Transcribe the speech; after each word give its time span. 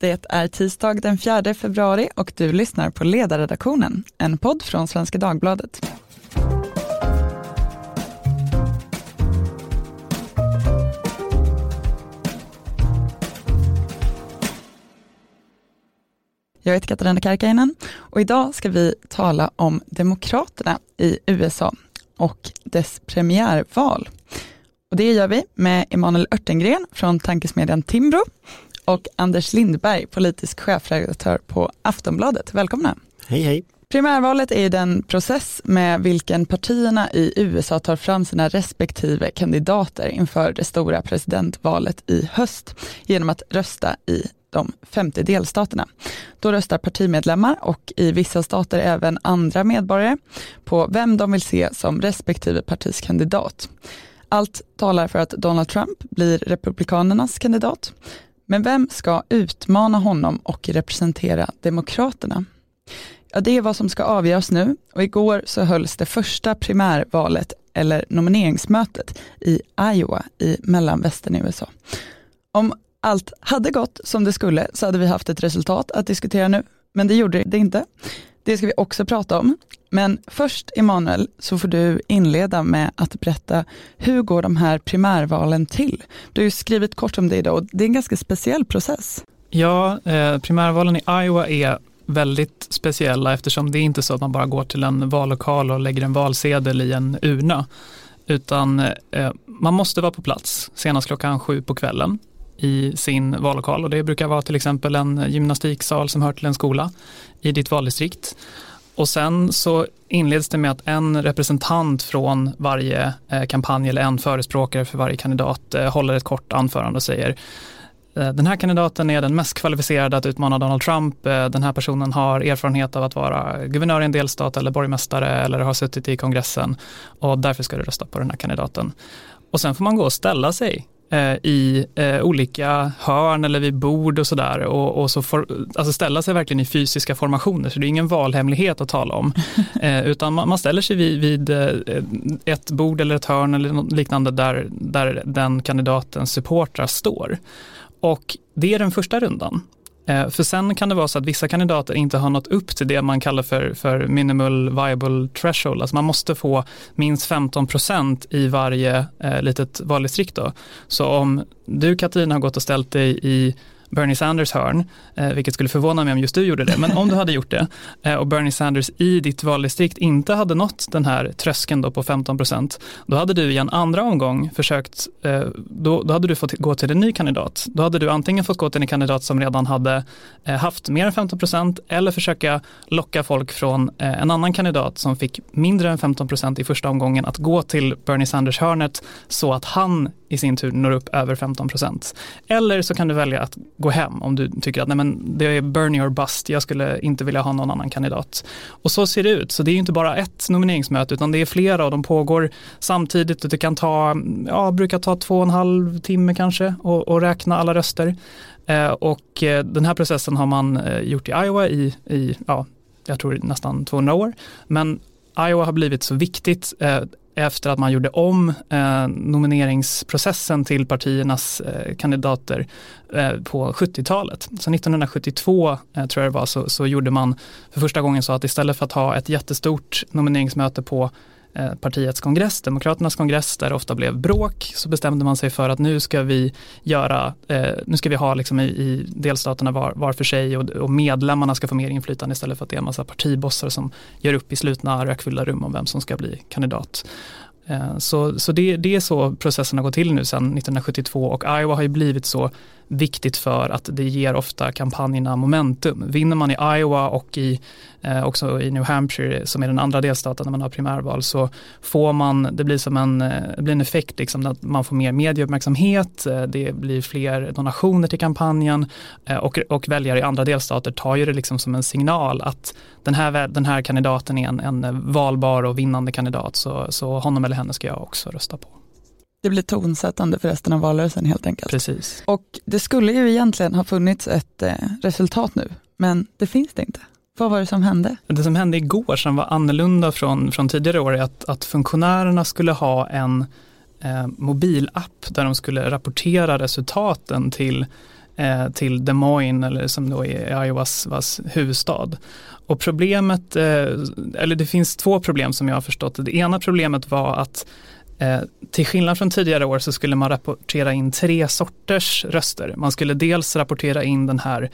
Det 0.00 0.26
är 0.28 0.48
tisdag 0.48 0.94
den 0.94 1.18
4 1.18 1.54
februari 1.54 2.08
och 2.16 2.32
du 2.36 2.52
lyssnar 2.52 2.90
på 2.90 3.04
Ledarredaktionen, 3.04 4.04
en 4.18 4.38
podd 4.38 4.62
från 4.62 4.88
Svenska 4.88 5.18
Dagbladet. 5.18 5.86
Jag 16.62 16.74
heter 16.74 16.86
Katarina 16.88 17.20
Karkainen 17.20 17.74
och 17.92 18.20
idag 18.20 18.54
ska 18.54 18.68
vi 18.68 18.94
tala 19.08 19.50
om 19.56 19.80
Demokraterna 19.86 20.78
i 20.96 21.18
USA 21.26 21.72
och 22.16 22.50
dess 22.64 23.00
premiärval. 23.06 24.08
Och 24.90 24.96
det 24.96 25.12
gör 25.12 25.28
vi 25.28 25.44
med 25.54 25.86
Emanuel 25.90 26.26
Örtengren 26.30 26.86
från 26.92 27.20
tankesmedjan 27.20 27.82
Timbro 27.82 28.24
och 28.92 29.08
Anders 29.16 29.52
Lindberg, 29.52 30.06
politisk 30.06 30.60
chefredaktör 30.60 31.38
på 31.46 31.70
Aftonbladet. 31.82 32.54
Välkomna! 32.54 32.96
Hej 33.26 33.42
hej! 33.42 33.64
Primärvalet 33.88 34.52
är 34.52 34.70
den 34.70 35.02
process 35.02 35.60
med 35.64 36.00
vilken 36.00 36.46
partierna 36.46 37.10
i 37.12 37.32
USA 37.36 37.78
tar 37.78 37.96
fram 37.96 38.24
sina 38.24 38.48
respektive 38.48 39.30
kandidater 39.30 40.08
inför 40.08 40.52
det 40.52 40.64
stora 40.64 41.02
presidentvalet 41.02 42.10
i 42.10 42.28
höst 42.32 42.74
genom 43.06 43.30
att 43.30 43.42
rösta 43.50 43.96
i 44.06 44.22
de 44.50 44.72
50 44.82 45.22
delstaterna. 45.22 45.86
Då 46.40 46.52
röstar 46.52 46.78
partimedlemmar 46.78 47.58
och 47.62 47.92
i 47.96 48.12
vissa 48.12 48.42
stater 48.42 48.78
även 48.78 49.18
andra 49.22 49.64
medborgare 49.64 50.16
på 50.64 50.86
vem 50.86 51.16
de 51.16 51.32
vill 51.32 51.40
se 51.40 51.68
som 51.72 52.00
respektive 52.02 52.62
partis 52.62 53.00
kandidat. 53.00 53.68
Allt 54.28 54.62
talar 54.76 55.08
för 55.08 55.18
att 55.18 55.30
Donald 55.30 55.68
Trump 55.68 55.98
blir 56.10 56.38
Republikanernas 56.38 57.38
kandidat. 57.38 57.92
Men 58.50 58.62
vem 58.62 58.88
ska 58.90 59.22
utmana 59.28 59.98
honom 59.98 60.40
och 60.42 60.68
representera 60.68 61.50
Demokraterna? 61.60 62.44
Ja, 63.32 63.40
det 63.40 63.56
är 63.56 63.62
vad 63.62 63.76
som 63.76 63.88
ska 63.88 64.04
avgöras 64.04 64.50
nu 64.50 64.76
och 64.94 65.02
igår 65.02 65.42
så 65.46 65.62
hölls 65.62 65.96
det 65.96 66.06
första 66.06 66.54
primärvalet 66.54 67.52
eller 67.74 68.04
nomineringsmötet 68.08 69.18
i 69.40 69.60
Iowa 69.94 70.22
i 70.38 70.56
mellanvästern 70.62 71.36
i 71.36 71.38
USA. 71.38 71.68
Om 72.52 72.72
allt 73.00 73.32
hade 73.40 73.70
gått 73.70 74.00
som 74.04 74.24
det 74.24 74.32
skulle 74.32 74.66
så 74.74 74.86
hade 74.86 74.98
vi 74.98 75.06
haft 75.06 75.28
ett 75.28 75.42
resultat 75.42 75.90
att 75.90 76.06
diskutera 76.06 76.48
nu, 76.48 76.62
men 76.92 77.06
det 77.06 77.14
gjorde 77.14 77.42
det 77.46 77.58
inte. 77.58 77.84
Det 78.42 78.56
ska 78.56 78.66
vi 78.66 78.72
också 78.76 79.04
prata 79.04 79.38
om. 79.38 79.56
Men 79.90 80.18
först 80.26 80.70
Emanuel, 80.76 81.28
så 81.38 81.58
får 81.58 81.68
du 81.68 82.00
inleda 82.08 82.62
med 82.62 82.90
att 82.94 83.20
berätta 83.20 83.64
hur 83.96 84.22
går 84.22 84.42
de 84.42 84.56
här 84.56 84.78
primärvalen 84.78 85.66
till? 85.66 86.02
Du 86.32 86.40
har 86.40 86.44
ju 86.44 86.50
skrivit 86.50 86.94
kort 86.94 87.18
om 87.18 87.28
det 87.28 87.36
idag 87.36 87.54
och 87.54 87.64
det 87.72 87.84
är 87.84 87.86
en 87.86 87.92
ganska 87.92 88.16
speciell 88.16 88.64
process. 88.64 89.24
Ja, 89.50 89.98
eh, 90.04 90.38
primärvalen 90.38 90.96
i 90.96 91.02
Iowa 91.08 91.48
är 91.48 91.78
väldigt 92.06 92.66
speciella 92.70 93.32
eftersom 93.34 93.70
det 93.70 93.78
är 93.78 93.82
inte 93.82 94.02
så 94.02 94.14
att 94.14 94.20
man 94.20 94.32
bara 94.32 94.46
går 94.46 94.64
till 94.64 94.84
en 94.84 95.08
vallokal 95.08 95.70
och 95.70 95.80
lägger 95.80 96.02
en 96.02 96.12
valsedel 96.12 96.80
i 96.80 96.92
en 96.92 97.18
urna. 97.22 97.66
Utan 98.26 98.80
eh, 99.10 99.30
man 99.46 99.74
måste 99.74 100.00
vara 100.00 100.12
på 100.12 100.22
plats 100.22 100.70
senast 100.74 101.06
klockan 101.06 101.40
sju 101.40 101.62
på 101.62 101.74
kvällen 101.74 102.18
i 102.56 102.92
sin 102.96 103.42
vallokal 103.42 103.84
och 103.84 103.90
det 103.90 104.02
brukar 104.02 104.26
vara 104.26 104.42
till 104.42 104.56
exempel 104.56 104.94
en 104.94 105.24
gymnastiksal 105.28 106.08
som 106.08 106.22
hör 106.22 106.32
till 106.32 106.46
en 106.46 106.54
skola 106.54 106.90
i 107.40 107.52
ditt 107.52 107.70
valdistrikt. 107.70 108.36
Och 109.00 109.08
sen 109.08 109.52
så 109.52 109.86
inleds 110.08 110.48
det 110.48 110.58
med 110.58 110.70
att 110.70 110.82
en 110.84 111.22
representant 111.22 112.02
från 112.02 112.50
varje 112.58 113.14
eh, 113.28 113.42
kampanj 113.42 113.88
eller 113.88 114.02
en 114.02 114.18
förespråkare 114.18 114.84
för 114.84 114.98
varje 114.98 115.16
kandidat 115.16 115.74
eh, 115.74 115.92
håller 115.92 116.14
ett 116.14 116.22
kort 116.22 116.52
anförande 116.52 116.96
och 116.96 117.02
säger 117.02 117.36
eh, 118.16 118.32
den 118.32 118.46
här 118.46 118.56
kandidaten 118.56 119.10
är 119.10 119.22
den 119.22 119.34
mest 119.34 119.54
kvalificerade 119.54 120.16
att 120.16 120.26
utmana 120.26 120.58
Donald 120.58 120.82
Trump. 120.82 121.22
Den 121.22 121.62
här 121.62 121.72
personen 121.72 122.12
har 122.12 122.40
erfarenhet 122.40 122.96
av 122.96 123.02
att 123.02 123.14
vara 123.14 123.66
guvernör 123.66 124.00
i 124.00 124.04
en 124.04 124.12
delstat 124.12 124.56
eller 124.56 124.70
borgmästare 124.70 125.28
eller 125.28 125.58
har 125.58 125.74
suttit 125.74 126.08
i 126.08 126.16
kongressen 126.16 126.76
och 127.20 127.38
därför 127.38 127.62
ska 127.62 127.76
du 127.76 127.82
rösta 127.82 128.06
på 128.06 128.18
den 128.18 128.30
här 128.30 128.36
kandidaten. 128.36 128.92
Och 129.52 129.60
sen 129.60 129.74
får 129.74 129.84
man 129.84 129.96
gå 129.96 130.04
och 130.04 130.12
ställa 130.12 130.52
sig 130.52 130.86
i 131.42 131.86
eh, 131.94 132.22
olika 132.22 132.92
hörn 132.98 133.44
eller 133.44 133.60
vid 133.60 133.74
bord 133.74 134.18
och 134.18 134.26
sådär 134.26 134.60
och, 134.60 135.02
och 135.02 135.10
så 135.10 135.22
for, 135.22 135.46
alltså 135.74 135.92
ställa 135.92 136.22
sig 136.22 136.34
verkligen 136.34 136.60
i 136.60 136.64
fysiska 136.64 137.14
formationer 137.14 137.70
så 137.70 137.80
det 137.80 137.86
är 137.86 137.88
ingen 137.88 138.08
valhemlighet 138.08 138.80
att 138.80 138.88
tala 138.88 139.14
om 139.14 139.32
eh, 139.82 140.06
utan 140.06 140.32
man, 140.32 140.48
man, 140.48 140.58
ställer 140.58 140.82
sig 140.82 140.96
vid, 140.96 141.20
vid 141.20 141.50
eh, 141.50 141.68
ett 142.44 142.70
bord 142.70 143.00
eller 143.00 143.14
ett 143.14 143.24
hörn 143.24 143.54
eller 143.54 143.72
något 143.72 143.92
liknande 143.92 144.30
där, 144.30 144.66
där 144.70 145.22
den 145.24 145.62
kandidatens 145.62 146.32
supportrar 146.32 146.86
står. 146.86 147.38
Och 148.00 148.36
det 148.54 148.74
är 148.74 148.78
den 148.78 148.90
första 148.90 149.20
rundan. 149.20 149.62
Eh, 150.06 150.28
för 150.28 150.42
sen 150.42 150.74
kan 150.74 150.88
det 150.88 150.94
vara 150.94 151.08
så 151.08 151.18
att 151.18 151.26
vissa 151.26 151.48
kandidater 151.48 151.94
inte 151.94 152.18
har 152.18 152.30
nått 152.30 152.46
upp 152.46 152.76
till 152.76 152.88
det 152.88 153.02
man 153.02 153.20
kallar 153.20 153.42
för, 153.42 153.74
för 153.74 154.06
minimal 154.06 154.70
viable 154.70 155.28
threshold. 155.28 155.80
Alltså 155.80 155.96
man 155.96 156.04
måste 156.04 156.34
få 156.34 156.64
minst 156.94 157.26
15 157.26 157.66
procent 157.66 158.26
i 158.30 158.48
varje 158.48 159.06
eh, 159.18 159.42
litet 159.42 159.80
valdistrikt. 159.80 160.34
Då. 160.34 160.52
Så 160.88 161.06
om 161.06 161.44
du 161.66 161.96
Katarina 161.96 162.34
har 162.34 162.40
gått 162.40 162.56
och 162.56 162.62
ställt 162.62 162.90
dig 162.90 163.18
i 163.22 163.54
Bernie 163.90 164.16
Sanders 164.16 164.52
hörn, 164.52 164.84
eh, 165.14 165.28
vilket 165.28 165.54
skulle 165.54 165.68
förvåna 165.68 166.04
mig 166.04 166.12
om 166.12 166.18
just 166.18 166.34
du 166.34 166.44
gjorde 166.44 166.64
det, 166.64 166.78
men 166.78 166.96
om 166.96 167.08
du 167.08 167.14
hade 167.14 167.32
gjort 167.32 167.50
det 167.50 167.66
eh, 168.02 168.14
och 168.14 168.26
Bernie 168.26 168.52
Sanders 168.52 168.90
i 168.96 169.20
ditt 169.20 169.44
valdistrikt 169.44 169.98
inte 169.98 170.34
hade 170.34 170.54
nått 170.54 170.86
den 170.90 171.04
här 171.04 171.32
tröskeln 171.36 171.80
då 171.80 171.90
på 171.90 172.02
15 172.02 172.36
procent, 172.36 172.80
då 173.06 173.16
hade 173.16 173.34
du 173.34 173.52
i 173.52 173.58
en 173.58 173.70
andra 173.70 174.02
omgång 174.02 174.50
försökt, 174.54 175.08
eh, 175.22 175.42
då, 175.56 176.02
då 176.02 176.12
hade 176.12 176.28
du 176.28 176.34
fått 176.34 176.52
gå 176.52 176.74
till 176.74 176.90
en 176.90 177.00
ny 177.00 177.12
kandidat. 177.12 177.66
Då 177.68 177.82
hade 177.82 177.98
du 177.98 178.10
antingen 178.10 178.44
fått 178.44 178.58
gå 178.58 178.70
till 178.70 178.80
en 178.80 178.86
kandidat 178.86 179.22
som 179.22 179.40
redan 179.40 179.66
hade 179.66 180.04
eh, 180.44 180.54
haft 180.54 180.88
mer 180.88 181.06
än 181.06 181.12
15 181.12 181.38
procent 181.38 181.80
eller 181.88 182.10
försöka 182.10 182.60
locka 182.86 183.22
folk 183.22 183.52
från 183.52 183.90
eh, 183.98 184.22
en 184.22 184.30
annan 184.30 184.52
kandidat 184.52 184.98
som 184.98 185.16
fick 185.16 185.40
mindre 185.52 185.90
än 185.90 185.98
15 185.98 186.28
procent 186.28 186.58
i 186.58 186.64
första 186.64 186.88
omgången 186.88 187.24
att 187.24 187.36
gå 187.36 187.62
till 187.62 187.94
Bernie 188.04 188.26
Sanders 188.26 188.58
hörnet 188.58 189.02
så 189.28 189.52
att 189.52 189.64
han 189.64 190.08
i 190.30 190.38
sin 190.38 190.56
tur 190.56 190.70
når 190.70 190.90
upp 190.90 191.08
över 191.12 191.34
15 191.34 191.68
procent. 191.68 192.14
Eller 192.46 192.82
så 192.82 192.94
kan 192.94 193.08
du 193.08 193.14
välja 193.14 193.40
att 193.40 193.58
gå 193.76 193.90
hem 193.90 194.22
om 194.22 194.36
du 194.36 194.50
tycker 194.50 194.82
att 194.82 194.88
nej 194.88 194.96
men 194.96 195.38
det 195.38 195.46
är 195.46 195.60
Bernie 195.60 196.02
or 196.02 196.08
bust, 196.08 196.48
jag 196.48 196.62
skulle 196.62 196.98
inte 197.00 197.24
vilja 197.24 197.40
ha 197.40 197.52
någon 197.52 197.70
annan 197.70 197.90
kandidat. 197.90 198.44
Och 198.68 198.90
så 198.90 199.06
ser 199.06 199.22
det 199.22 199.30
ut, 199.30 199.52
så 199.52 199.62
det 199.62 199.70
är 199.70 199.76
inte 199.76 199.92
bara 199.92 200.16
ett 200.16 200.46
nomineringsmöte 200.50 201.14
utan 201.14 201.32
det 201.32 201.38
är 201.38 201.46
flera 201.46 201.84
och 201.84 201.90
de 201.90 202.02
pågår 202.02 202.50
samtidigt 202.78 203.44
och 203.44 203.50
det 203.50 203.58
kan 203.58 203.76
ta, 203.76 204.16
ja 204.46 204.70
brukar 204.70 204.98
ta 204.98 205.16
två 205.16 205.36
och 205.36 205.42
en 205.42 205.50
halv 205.50 205.98
timme 205.98 206.34
kanske 206.34 206.74
och, 206.82 207.08
och 207.08 207.20
räkna 207.20 207.56
alla 207.56 207.74
röster. 207.74 208.16
Eh, 208.66 208.90
och 208.90 209.42
eh, 209.42 209.64
den 209.64 209.84
här 209.84 209.94
processen 209.94 210.36
har 210.36 210.46
man 210.46 210.76
eh, 210.76 211.00
gjort 211.00 211.28
i 211.28 211.32
Iowa 211.32 211.68
i, 211.68 211.94
i 212.06 212.36
ja, 212.46 212.66
jag 213.06 213.18
tror 213.18 213.38
nästan 213.42 213.84
200 213.84 214.14
år. 214.14 214.32
Men 214.66 215.00
Iowa 215.38 215.64
har 215.64 215.72
blivit 215.72 216.02
så 216.02 216.14
viktigt 216.14 216.74
eh, 216.78 217.00
efter 217.34 217.70
att 217.70 217.78
man 217.78 217.92
gjorde 217.92 218.08
om 218.08 218.48
eh, 218.68 219.08
nomineringsprocessen 219.08 220.64
till 220.64 220.86
partiernas 220.86 221.60
eh, 221.60 221.94
kandidater 221.94 222.66
eh, 223.14 223.32
på 223.44 223.72
70-talet. 223.72 224.42
Så 224.42 224.74
1972 224.74 225.78
eh, 225.96 226.06
tror 226.06 226.24
jag 226.24 226.32
det 226.32 226.38
var 226.38 226.46
så, 226.46 226.68
så 226.68 226.86
gjorde 226.86 227.10
man 227.10 227.38
för 227.70 227.80
första 227.80 228.00
gången 228.00 228.22
så 228.22 228.32
att 228.32 228.44
istället 228.44 228.76
för 228.76 228.84
att 228.84 228.92
ha 228.92 229.16
ett 229.16 229.28
jättestort 229.28 230.04
nomineringsmöte 230.10 230.82
på 230.82 231.10
Eh, 231.54 231.74
partiets 231.74 232.20
kongress, 232.20 232.62
Demokraternas 232.62 233.16
kongress, 233.16 233.56
där 233.56 233.68
det 233.68 233.74
ofta 233.74 233.94
blev 233.94 234.18
bråk, 234.18 234.72
så 234.74 234.88
bestämde 234.88 235.24
man 235.24 235.36
sig 235.36 235.50
för 235.50 235.68
att 235.68 235.78
nu 235.78 236.00
ska 236.00 236.22
vi 236.22 236.52
göra, 236.82 237.34
eh, 237.48 237.72
nu 237.86 237.96
ska 237.96 238.08
vi 238.08 238.16
ha 238.16 238.34
liksom 238.34 238.60
i, 238.60 238.64
i 238.64 239.06
delstaterna 239.08 239.70
var, 239.70 239.92
var, 239.96 240.12
för 240.12 240.24
sig 240.24 240.56
och, 240.56 240.70
och, 240.70 240.90
medlemmarna 240.90 241.54
ska 241.54 241.68
få 241.68 241.74
mer 241.74 241.90
inflytande 241.90 242.32
istället 242.32 242.58
för 242.58 242.64
att 242.64 242.70
det 242.70 242.76
är 242.76 242.78
en 242.78 242.84
massa 242.84 243.04
partibossar 243.04 243.68
som 243.68 243.90
gör 244.20 244.34
upp 244.34 244.52
i 244.52 244.56
slutna 244.56 245.06
rökfyllda 245.06 245.44
rum 245.44 245.64
om 245.64 245.72
vem 245.72 245.86
som 245.86 246.00
ska 246.00 246.16
bli 246.16 246.42
kandidat. 246.48 247.04
Eh, 247.66 247.98
så, 247.98 248.38
så 248.38 248.52
det, 248.52 248.76
det, 248.76 248.96
är 248.96 249.00
så 249.00 249.36
processen 249.36 249.78
har 249.78 249.84
gått 249.84 249.94
till 249.94 250.14
nu 250.14 250.24
sedan 250.24 250.44
1972 250.44 251.26
och 251.26 251.44
Iowa 251.60 251.74
har 251.74 251.82
ju 251.82 251.88
blivit 251.88 252.26
så 252.26 252.50
viktigt 252.90 253.36
för 253.36 253.68
att 253.68 253.88
det 253.92 254.04
ger 254.04 254.34
ofta 254.34 254.72
kampanjerna 254.72 255.36
momentum. 255.36 256.04
Vinner 256.06 256.36
man 256.36 256.50
i 256.50 256.56
Iowa 256.78 257.08
och 257.08 257.38
i, 257.38 257.60
eh, 258.00 258.24
också 258.24 258.60
i 258.60 258.70
New 258.70 258.82
Hampshire 258.82 259.46
som 259.46 259.62
är 259.62 259.66
den 259.66 259.78
andra 259.78 260.00
delstaten 260.00 260.44
när 260.44 260.50
man 260.50 260.62
har 260.62 260.68
primärval 260.68 261.22
så 261.22 261.48
får 261.82 262.12
man, 262.12 262.48
det 262.52 262.64
blir 262.64 262.78
som 262.78 262.96
en, 262.96 263.22
eh, 263.22 263.42
det 263.56 263.62
blir 263.62 263.72
en 263.72 263.80
effekt 263.80 264.18
liksom 264.18 264.46
att 264.46 264.62
man 264.62 264.84
får 264.84 264.96
mer 264.96 265.12
medieuppmärksamhet, 265.12 266.26
eh, 266.26 266.42
det 266.42 266.74
blir 266.74 267.02
fler 267.02 267.52
donationer 267.52 268.08
till 268.08 268.18
kampanjen 268.18 268.86
eh, 269.24 269.36
och, 269.36 269.58
och 269.68 269.88
väljare 269.88 270.18
i 270.18 270.22
andra 270.22 270.44
delstater 270.44 270.90
tar 270.90 271.16
ju 271.16 271.24
det 271.24 271.32
liksom 271.32 271.58
som 271.58 271.74
en 271.74 271.82
signal 271.82 272.42
att 272.42 272.74
den 273.02 273.14
här, 273.14 273.48
den 273.48 273.64
här 273.64 273.82
kandidaten 273.82 274.38
är 274.38 274.48
en, 274.48 274.60
en 274.60 275.12
valbar 275.12 275.62
och 275.62 275.78
vinnande 275.78 276.12
kandidat 276.12 276.56
så, 276.56 276.86
så 276.88 277.18
honom 277.18 277.44
eller 277.44 277.56
henne 277.56 277.72
ska 277.72 277.86
jag 277.86 278.02
också 278.02 278.30
rösta 278.30 278.56
på. 278.56 278.79
Det 279.42 279.50
blir 279.50 279.62
tonsättande 279.62 280.38
för 280.38 280.48
resten 280.48 280.72
av 280.72 280.80
valrörelsen 280.80 281.24
helt 281.24 281.46
enkelt. 281.46 281.70
Precis. 281.70 282.22
Och 282.26 282.44
det 282.64 282.80
skulle 282.80 283.12
ju 283.12 283.30
egentligen 283.30 283.74
ha 283.74 283.84
funnits 283.84 284.28
ett 284.28 284.62
eh, 284.62 284.74
resultat 285.02 285.54
nu, 285.54 285.68
men 285.96 286.26
det 286.36 286.46
finns 286.46 286.70
det 286.74 286.82
inte. 286.82 287.00
Vad 287.38 287.50
var 287.50 287.60
det 287.60 287.66
som 287.66 287.82
hände? 287.82 288.16
Det 288.26 288.42
som 288.42 288.56
hände 288.56 288.76
igår 288.76 289.16
som 289.16 289.36
var 289.36 289.44
annorlunda 289.44 290.12
från, 290.12 290.52
från 290.52 290.68
tidigare 290.68 291.00
år 291.00 291.16
är 291.16 291.22
att, 291.22 291.44
att 291.44 291.64
funktionärerna 291.64 292.44
skulle 292.44 292.72
ha 292.72 293.08
en 293.08 293.44
eh, 294.00 294.26
mobilapp 294.26 295.26
där 295.28 295.44
de 295.44 295.54
skulle 295.54 295.90
rapportera 295.90 296.58
resultaten 296.58 297.50
till 297.50 297.86
eh, 298.36 298.70
till 298.70 299.04
Des 299.04 299.14
Moines 299.14 299.64
eller 299.64 299.86
som 299.86 300.10
då 300.10 300.26
är 300.26 300.64
Iowas 300.64 301.40
huvudstad. 301.44 302.08
Och 302.66 302.80
problemet, 302.80 303.56
eh, 303.56 303.88
eller 304.34 304.54
det 304.54 304.66
finns 304.66 304.96
två 304.96 305.20
problem 305.20 305.52
som 305.52 305.68
jag 305.68 305.76
har 305.76 305.80
förstått. 305.80 306.18
Det 306.24 306.36
ena 306.36 306.58
problemet 306.58 307.10
var 307.10 307.36
att 307.36 307.66
Eh, 308.20 308.40
till 308.70 308.86
skillnad 308.86 309.18
från 309.18 309.30
tidigare 309.30 309.64
år 309.64 309.78
så 309.78 309.92
skulle 309.92 310.16
man 310.16 310.28
rapportera 310.28 310.92
in 310.92 311.12
tre 311.12 311.48
sorters 311.48 312.24
röster. 312.28 312.74
Man 312.76 312.92
skulle 312.92 313.14
dels 313.14 313.56
rapportera 313.56 314.04
in 314.04 314.26
den 314.26 314.38
här 314.38 314.70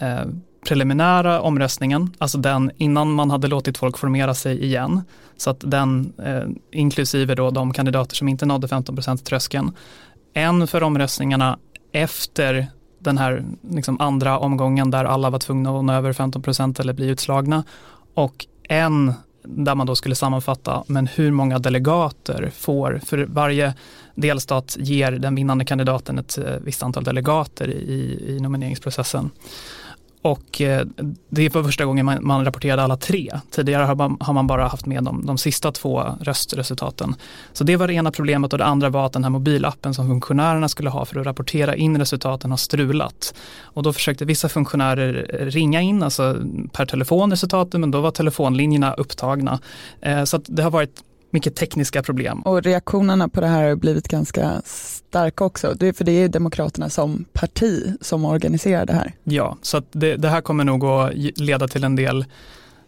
eh, 0.00 0.20
preliminära 0.68 1.40
omröstningen, 1.40 2.10
alltså 2.18 2.38
den 2.38 2.70
innan 2.76 3.12
man 3.12 3.30
hade 3.30 3.48
låtit 3.48 3.78
folk 3.78 3.98
formera 3.98 4.34
sig 4.34 4.64
igen. 4.64 5.02
Så 5.36 5.50
att 5.50 5.60
den, 5.60 6.12
eh, 6.24 6.42
inklusive 6.72 7.34
då 7.34 7.50
de 7.50 7.72
kandidater 7.72 8.16
som 8.16 8.28
inte 8.28 8.46
nådde 8.46 8.68
15 8.68 9.18
tröskeln. 9.18 9.72
En 10.34 10.66
för 10.66 10.82
omröstningarna 10.82 11.58
efter 11.92 12.66
den 12.98 13.18
här 13.18 13.44
liksom 13.70 14.00
andra 14.00 14.38
omgången 14.38 14.90
där 14.90 15.04
alla 15.04 15.30
var 15.30 15.38
tvungna 15.38 15.78
att 15.78 15.84
nå 15.84 15.92
över 15.92 16.12
15% 16.12 16.80
eller 16.80 16.92
bli 16.92 17.08
utslagna. 17.08 17.64
Och 18.14 18.46
en 18.68 19.14
där 19.50 19.74
man 19.74 19.86
då 19.86 19.96
skulle 19.96 20.14
sammanfatta, 20.14 20.84
men 20.86 21.06
hur 21.06 21.30
många 21.30 21.58
delegater 21.58 22.50
får, 22.54 23.00
för 23.04 23.18
varje 23.18 23.74
delstat 24.14 24.76
ger 24.80 25.12
den 25.12 25.34
vinnande 25.34 25.64
kandidaten 25.64 26.18
ett 26.18 26.38
eh, 26.38 26.44
visst 26.64 26.82
antal 26.82 27.04
delegater 27.04 27.70
i, 27.70 28.24
i 28.28 28.40
nomineringsprocessen. 28.40 29.30
Och 30.22 30.60
eh, 30.60 30.86
det 31.28 31.54
var 31.54 31.62
första 31.62 31.84
gången 31.84 32.06
man, 32.06 32.26
man 32.26 32.44
rapporterade 32.44 32.82
alla 32.82 32.96
tre. 32.96 33.30
Tidigare 33.50 33.82
har 33.82 33.94
man, 33.94 34.16
har 34.20 34.34
man 34.34 34.46
bara 34.46 34.68
haft 34.68 34.86
med 34.86 35.04
de, 35.04 35.26
de 35.26 35.38
sista 35.38 35.72
två 35.72 36.04
röstresultaten. 36.20 37.14
Så 37.52 37.64
det 37.64 37.76
var 37.76 37.86
det 37.88 37.94
ena 37.94 38.10
problemet 38.10 38.52
och 38.52 38.58
det 38.58 38.64
andra 38.64 38.88
var 38.88 39.06
att 39.06 39.12
den 39.12 39.24
här 39.24 39.30
mobilappen 39.30 39.94
som 39.94 40.08
funktionärerna 40.08 40.68
skulle 40.68 40.90
ha 40.90 41.04
för 41.04 41.20
att 41.20 41.26
rapportera 41.26 41.76
in 41.76 41.98
resultaten 41.98 42.50
har 42.50 42.58
strulat. 42.58 43.34
Och 43.60 43.82
då 43.82 43.92
försökte 43.92 44.24
vissa 44.24 44.48
funktionärer 44.48 45.26
ringa 45.50 45.80
in, 45.80 46.02
alltså 46.02 46.36
per 46.72 46.86
telefon 46.86 47.30
resultaten, 47.30 47.80
men 47.80 47.90
då 47.90 48.00
var 48.00 48.10
telefonlinjerna 48.10 48.92
upptagna. 48.92 49.60
Eh, 50.00 50.24
så 50.24 50.40
det 50.46 50.62
har 50.62 50.70
varit 50.70 51.02
mycket 51.30 51.56
tekniska 51.56 52.02
problem. 52.02 52.40
Och 52.40 52.62
reaktionerna 52.62 53.28
på 53.28 53.40
det 53.40 53.46
här 53.46 53.68
har 53.68 53.76
blivit 53.76 54.08
ganska 54.08 54.62
starka 54.64 55.44
också, 55.44 55.74
det 55.74 55.92
för 55.92 56.04
det 56.04 56.12
är 56.12 56.28
Demokraterna 56.28 56.90
som 56.90 57.24
parti 57.32 57.94
som 58.00 58.24
organiserar 58.24 58.86
det 58.86 58.92
här. 58.92 59.12
Ja, 59.24 59.56
så 59.62 59.82
det, 59.92 60.16
det, 60.16 60.28
här 60.28 60.40
kommer 60.40 60.64
nog 60.64 60.84
att 60.84 61.14
leda 61.38 61.68
till 61.68 61.84
en 61.84 61.96
del 61.96 62.24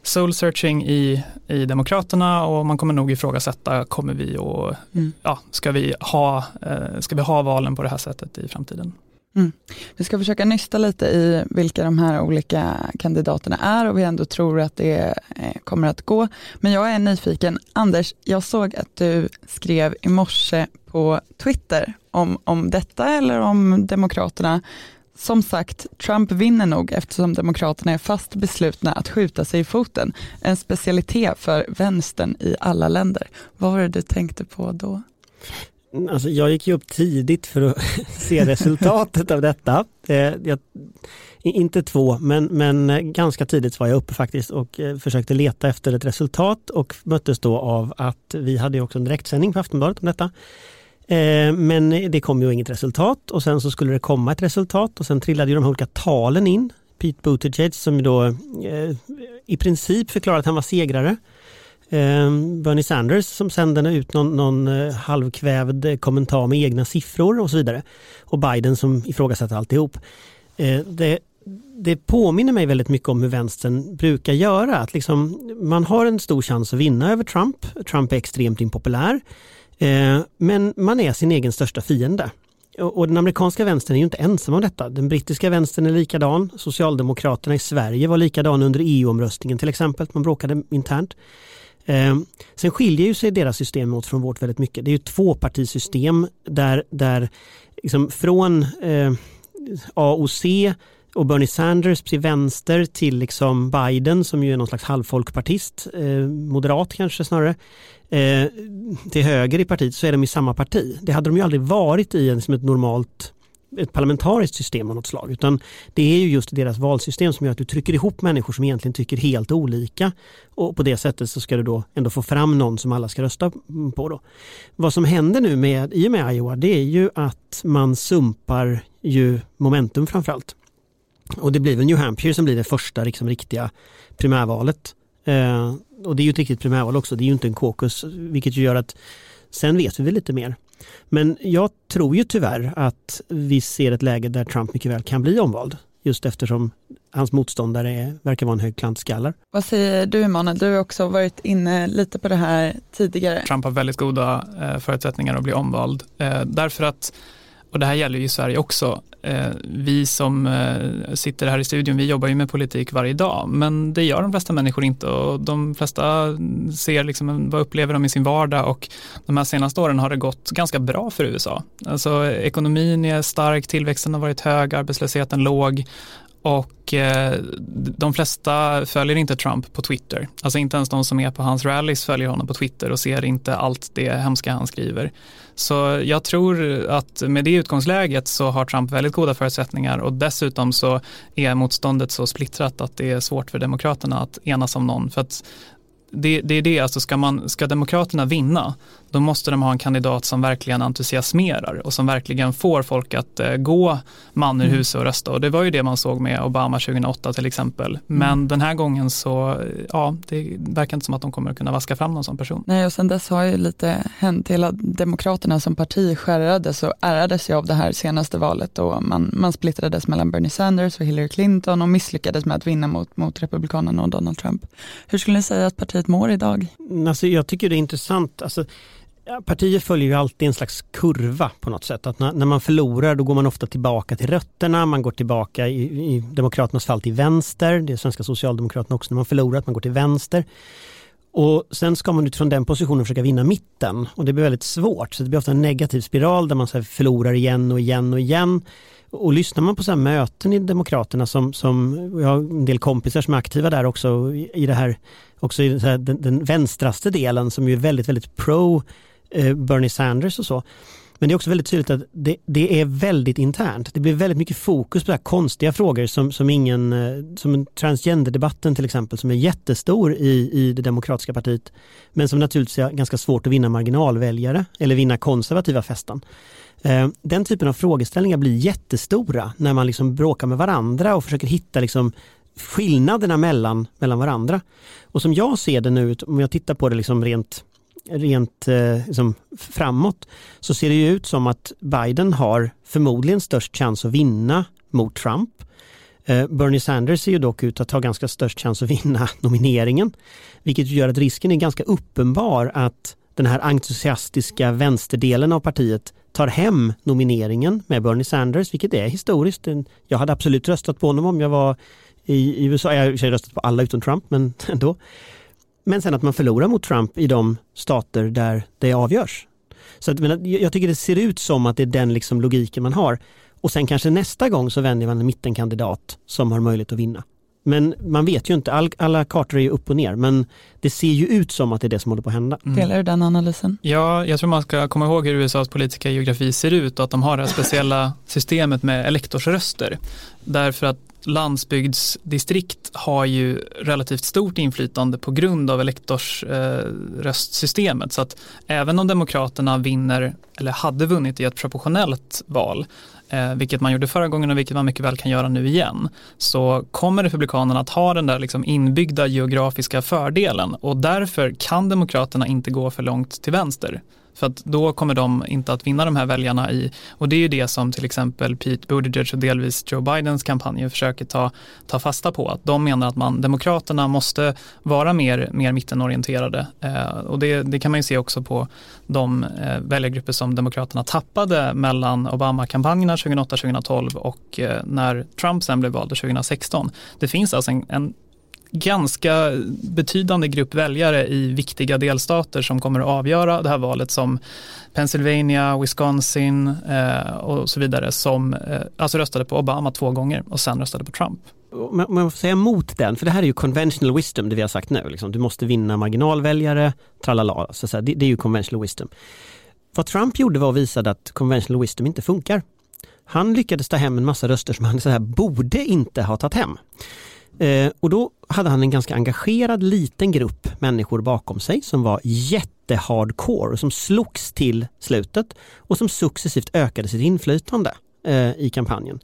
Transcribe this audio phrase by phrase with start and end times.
[0.02, 5.12] soul searching i, i Demokraterna och man kommer nog ifrågasätta, kommer vi och, mm.
[5.22, 8.92] ja, ska vi, ha, eh, ska vi ha valen på det här sättet i framtiden?
[9.36, 9.52] Mm.
[9.96, 14.24] Vi ska försöka nysta lite i vilka de här olika kandidaterna är och vi ändå
[14.24, 16.28] tror att det eh, kommer att gå.
[16.56, 22.38] Men jag är nyfiken, Anders, jag såg att du skrev i morse på Twitter om,
[22.44, 24.62] om detta eller om Demokraterna.
[25.16, 30.12] Som sagt, Trump vinner nog eftersom Demokraterna är fast beslutna att skjuta sig i foten.
[30.40, 33.28] En specialitet för vänstern i alla länder.
[33.56, 35.02] Vad var det du tänkte på då?
[36.10, 37.78] Alltså jag gick ju upp tidigt för att
[38.18, 39.84] se resultatet av detta.
[40.08, 40.58] Eh, jag,
[41.42, 45.68] inte två, men, men eh, ganska tidigt var jag uppe faktiskt och eh, försökte leta
[45.68, 49.98] efter ett resultat och möttes då av att vi hade också en direktsändning på Aftonbladet
[50.00, 50.30] om detta.
[51.56, 55.06] Men det kom ju inget resultat och sen så skulle det komma ett resultat och
[55.06, 56.72] sen trillade ju de här olika talen in.
[56.98, 58.34] Pete Buttigieg som då
[59.46, 61.16] i princip förklarade att han var segrare
[61.90, 67.40] Ehm, Bernie Sanders som sände ut någon, någon eh, halvkvävd eh, kommentar med egna siffror
[67.40, 67.82] och så vidare.
[68.24, 69.98] Och Biden som ifrågasätter alltihop.
[70.56, 71.18] Eh, det,
[71.78, 74.76] det påminner mig väldigt mycket om hur vänstern brukar göra.
[74.76, 77.86] Att liksom, man har en stor chans att vinna över Trump.
[77.90, 79.20] Trump är extremt impopulär.
[79.78, 82.30] Eh, men man är sin egen största fiende.
[82.78, 84.88] Och den amerikanska vänstern är ju inte ensam om detta.
[84.88, 86.50] Den brittiska vänstern är likadan.
[86.56, 90.06] Socialdemokraterna i Sverige var likadana under EU-omröstningen till exempel.
[90.12, 91.14] Man bråkade internt.
[91.84, 92.16] Eh,
[92.54, 94.84] sen skiljer ju sig deras system åt från vårt väldigt mycket.
[94.84, 97.28] Det är ju tvåpartisystem där, där
[97.82, 99.12] liksom från eh,
[99.94, 100.44] AOC
[101.14, 106.28] och Bernie Sanders till vänster till liksom Biden som ju är någon slags halvfolkpartist, eh,
[106.28, 107.54] moderat kanske snarare,
[108.10, 108.48] eh,
[109.10, 110.98] till höger i partiet så är de i samma parti.
[111.02, 113.32] Det hade de ju aldrig varit i en, som ett normalt
[113.78, 115.60] ett parlamentariskt system av något slag utan
[115.94, 118.92] det är ju just deras valsystem som gör att du trycker ihop människor som egentligen
[118.92, 120.12] tycker helt olika
[120.54, 123.22] och på det sättet så ska du då ändå få fram någon som alla ska
[123.22, 123.50] rösta
[123.96, 124.08] på.
[124.08, 124.20] Då.
[124.76, 128.84] Vad som händer nu med, i och med Iowa det är ju att man sumpar
[129.00, 130.56] ju momentum framförallt.
[131.36, 133.70] Och det blir väl New Hampshire som blir det första liksom, riktiga
[134.16, 134.94] primärvalet.
[135.24, 135.74] Eh,
[136.04, 138.56] och det är ju ett riktigt primärval också, det är ju inte en caucus vilket
[138.56, 138.96] gör att
[139.50, 140.56] sen vet vi väl lite mer.
[141.08, 145.22] Men jag tror ju tyvärr att vi ser ett läge där Trump mycket väl kan
[145.22, 145.76] bli omvald.
[146.02, 146.70] Just eftersom
[147.12, 149.34] hans motståndare är, verkar vara en hög klantskallar.
[149.50, 150.58] Vad säger du Emanuel?
[150.58, 153.42] Du har också varit inne lite på det här tidigare.
[153.46, 156.02] Trump har väldigt goda eh, förutsättningar att bli omvald.
[156.18, 157.12] Eh, därför att
[157.70, 159.02] och det här gäller ju Sverige också.
[159.22, 163.48] Eh, vi som eh, sitter här i studion, vi jobbar ju med politik varje dag,
[163.48, 166.26] men det gör de flesta människor inte och de flesta
[166.76, 168.88] ser liksom vad upplever de i sin vardag och
[169.26, 171.62] de här senaste åren har det gått ganska bra för USA.
[171.86, 175.84] Alltså ekonomin är stark, tillväxten har varit hög, arbetslösheten låg
[176.42, 177.34] och eh,
[177.98, 180.28] de flesta följer inte Trump på Twitter.
[180.42, 183.24] Alltså inte ens de som är på hans rallys följer honom på Twitter och ser
[183.24, 185.12] inte allt det hemska han skriver.
[185.54, 190.72] Så jag tror att med det utgångsläget så har Trump väldigt goda förutsättningar och dessutom
[190.72, 191.00] så
[191.34, 195.10] är motståndet så splittrat att det är svårt för Demokraterna att enas om någon.
[195.10, 195.44] För att
[196.10, 198.74] det, det är det, alltså ska, man, ska Demokraterna vinna
[199.10, 203.40] då måste de ha en kandidat som verkligen entusiasmerar och som verkligen får folk att
[203.40, 203.98] eh, gå
[204.32, 204.76] man ur mm.
[204.76, 205.30] huset och rösta.
[205.30, 207.86] Och det var ju det man såg med Obama 2008 till exempel.
[207.90, 208.00] Mm.
[208.06, 208.48] Men mm.
[208.48, 209.62] den här gången så,
[209.92, 212.64] ja, det verkar inte som att de kommer att kunna vaska fram någon sån person.
[212.66, 214.48] Nej, och sen dess har ju lite hänt.
[214.50, 219.30] Hela Demokraterna som parti skärrades och ärades ju av det här senaste valet och man,
[219.32, 223.42] man splittrades mellan Bernie Sanders och Hillary Clinton och misslyckades med att vinna mot, mot
[223.42, 224.66] Republikanerna och Donald Trump.
[225.06, 226.66] Hur skulle ni säga att partiet mår idag?
[227.08, 228.42] Alltså, jag tycker det är intressant.
[228.42, 228.64] Alltså,
[229.44, 232.06] partier följer ju alltid en slags kurva på något sätt.
[232.06, 235.68] Att när, när, man förlorar då går man ofta tillbaka till rötterna, man går tillbaka
[235.68, 235.82] i,
[236.14, 239.74] i Demokraternas fall till vänster, det är svenska Socialdemokraterna också, när man förlorar att man
[239.74, 240.44] går till vänster.
[241.32, 245.14] Och sen ska man utifrån den positionen försöka vinna mitten och det blir väldigt svårt.
[245.14, 248.20] Så det blir ofta en negativ spiral där man så förlorar igen och igen och
[248.20, 248.62] igen.
[249.10, 253.20] Och lyssnar man på så möten i Demokraterna som, som jag har en del kompisar
[253.20, 254.98] som är aktiva där också i det här,
[255.40, 258.82] också i den, den vänstraste delen som är väldigt, väldigt pro
[259.30, 260.62] Eh, Bernie Sanders och så.
[261.20, 263.94] Men det är också väldigt tydligt att det, det, är väldigt internt.
[263.94, 268.84] Det blir väldigt mycket fokus på konstiga frågor som, som ingen, eh, som transgenderdebatten till
[268.84, 271.72] exempel som är jättestor i, i det demokratiska partiet.
[272.12, 276.20] Men som naturligtvis är ganska svårt att vinna marginalväljare eller vinna konservativa fästen.
[276.82, 281.46] Eh, den typen av frågeställningar blir jättestora när man liksom bråkar med varandra och försöker
[281.46, 282.12] hitta liksom
[282.56, 284.60] skillnaderna mellan, mellan varandra.
[285.04, 287.64] Och som jag ser det nu, om jag tittar på det liksom rent
[288.08, 290.28] rent eh, liksom, framåt
[290.60, 295.14] så ser det ju ut som att Biden har förmodligen störst chans att vinna mot
[295.14, 295.50] Trump.
[296.24, 300.12] Eh, Bernie Sanders ser ju dock ut att ha ganska störst chans att vinna nomineringen.
[300.62, 306.46] Vilket gör att risken är ganska uppenbar att den här entusiastiska vänsterdelen av partiet tar
[306.46, 309.68] hem nomineringen med Bernie Sanders, vilket är historiskt.
[310.08, 311.76] Jag hade absolut röstat på honom om jag var
[312.24, 312.94] i USA.
[312.94, 314.96] Jag har röstat på alla utom Trump, men ändå.
[315.84, 319.46] Men sen att man förlorar mot Trump i de stater där det avgörs.
[319.98, 322.82] Så att, men jag tycker det ser ut som att det är den liksom logiken
[322.82, 323.18] man har.
[323.60, 327.24] Och sen kanske nästa gång så väljer man en mittenkandidat som har möjlighet att vinna.
[327.62, 330.46] Men man vet ju inte, All, alla kartor är ju upp och ner, men
[330.80, 332.58] det ser ju ut som att det är det som håller på att hända.
[332.64, 332.76] Mm.
[332.76, 333.78] Delar du den analysen?
[333.82, 337.10] Ja, jag tror man ska komma ihåg hur USAs politiska geografi ser ut och att
[337.10, 339.98] de har det här speciella systemet med elektorsröster.
[340.44, 348.10] Därför att landsbygdsdistrikt har ju relativt stort inflytande på grund av elektorsröstsystemet.
[348.10, 348.36] Eh, så att
[348.66, 352.86] även om Demokraterna vinner, eller hade vunnit i ett proportionellt val,
[353.28, 356.08] eh, vilket man gjorde förra gången och vilket man mycket väl kan göra nu igen,
[356.38, 362.46] så kommer Republikanerna att ha den där liksom inbyggda geografiska fördelen och därför kan Demokraterna
[362.46, 364.00] inte gå för långt till vänster.
[364.40, 367.40] För att då kommer de inte att vinna de här väljarna i, och det är
[367.40, 371.50] ju det som till exempel Pete Buttigieg och delvis Joe Bidens kampanjer försöker ta,
[371.86, 372.48] ta fasta på.
[372.48, 376.66] Att de menar att man, Demokraterna måste vara mer, mer mittenorienterade.
[376.80, 378.68] Eh, och det, det kan man ju se också på
[379.06, 385.92] de eh, väljargrupper som Demokraterna tappade mellan Obama-kampanjerna 2008-2012 och eh, när Trump sen blev
[385.92, 386.90] vald 2016.
[387.18, 388.14] Det finns alltså en, en
[388.72, 394.38] ganska betydande grupp väljare i viktiga delstater som kommer att avgöra det här valet som
[394.94, 400.60] Pennsylvania, Wisconsin eh, och så vidare som eh, alltså röstade på Obama två gånger och
[400.60, 401.40] sen röstade på Trump.
[401.72, 404.62] Om man får säga emot den, för det här är ju conventional wisdom, det vi
[404.62, 405.08] har sagt nu.
[405.08, 405.32] Liksom.
[405.32, 406.92] Du måste vinna marginalväljare,
[407.24, 409.08] tralala, så, så det, det är ju conventional wisdom.
[409.94, 412.62] Vad Trump gjorde var att visa att conventional wisdom inte funkar.
[413.24, 416.54] Han lyckades ta hem en massa röster som han så här, borde inte ha tagit
[416.54, 416.78] hem.
[417.60, 422.20] Eh, och då hade han en ganska engagerad liten grupp människor bakom sig som var
[422.24, 427.94] jättehardcore och som slogs till slutet och som successivt ökade sitt inflytande
[428.26, 429.20] eh, i kampanjen.